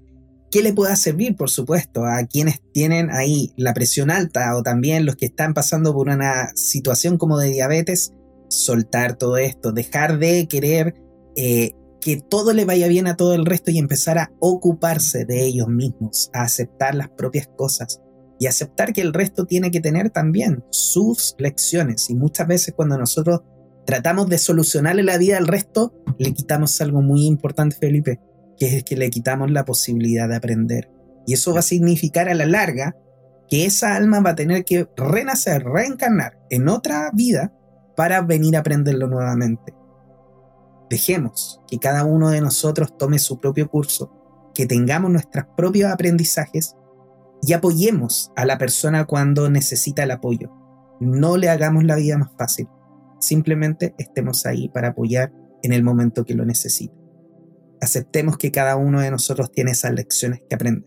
[0.50, 5.06] Que le pueda servir, por supuesto, a quienes tienen ahí la presión alta o también
[5.06, 8.12] los que están pasando por una situación como de diabetes,
[8.48, 10.94] soltar todo esto, dejar de querer
[11.36, 11.70] eh,
[12.00, 15.68] que todo le vaya bien a todo el resto y empezar a ocuparse de ellos
[15.68, 18.00] mismos, a aceptar las propias cosas
[18.38, 22.08] y aceptar que el resto tiene que tener también sus lecciones.
[22.10, 23.40] Y muchas veces cuando nosotros
[23.84, 28.20] tratamos de solucionarle la vida al resto, le quitamos algo muy importante, Felipe,
[28.56, 30.90] que es que le quitamos la posibilidad de aprender.
[31.26, 32.96] Y eso va a significar a la larga
[33.48, 37.52] que esa alma va a tener que renacer, reencarnar en otra vida
[37.96, 39.74] para venir a aprenderlo nuevamente.
[40.90, 44.12] Dejemos que cada uno de nosotros tome su propio curso,
[44.54, 46.74] que tengamos nuestros propios aprendizajes
[47.42, 50.50] y apoyemos a la persona cuando necesita el apoyo.
[51.00, 52.68] No le hagamos la vida más fácil.
[53.20, 55.32] Simplemente estemos ahí para apoyar
[55.62, 56.94] en el momento que lo necesite.
[57.80, 60.84] Aceptemos que cada uno de nosotros tiene esas lecciones que aprender.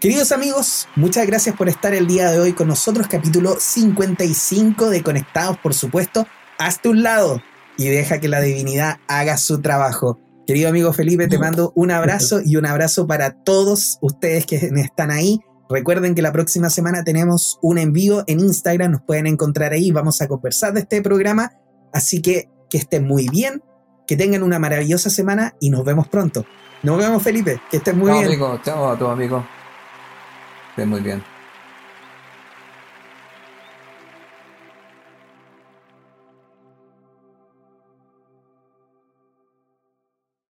[0.00, 5.02] Queridos amigos, muchas gracias por estar el día de hoy con nosotros, capítulo 55 de
[5.02, 6.26] Conectados, por supuesto.
[6.58, 7.40] Hazte un lado,
[7.76, 10.20] y deja que la divinidad haga su trabajo.
[10.46, 15.10] Querido amigo Felipe, te mando un abrazo y un abrazo para todos ustedes que están
[15.10, 15.40] ahí.
[15.70, 20.20] Recuerden que la próxima semana tenemos un envío en Instagram, nos pueden encontrar ahí, vamos
[20.20, 21.52] a conversar de este programa.
[21.92, 23.62] Así que que estén muy bien,
[24.06, 26.44] que tengan una maravillosa semana y nos vemos pronto.
[26.82, 28.26] Nos vemos Felipe, que estén muy bien.
[28.26, 29.46] Amigo, chao a tu amigo.
[30.70, 31.33] Estén muy bien.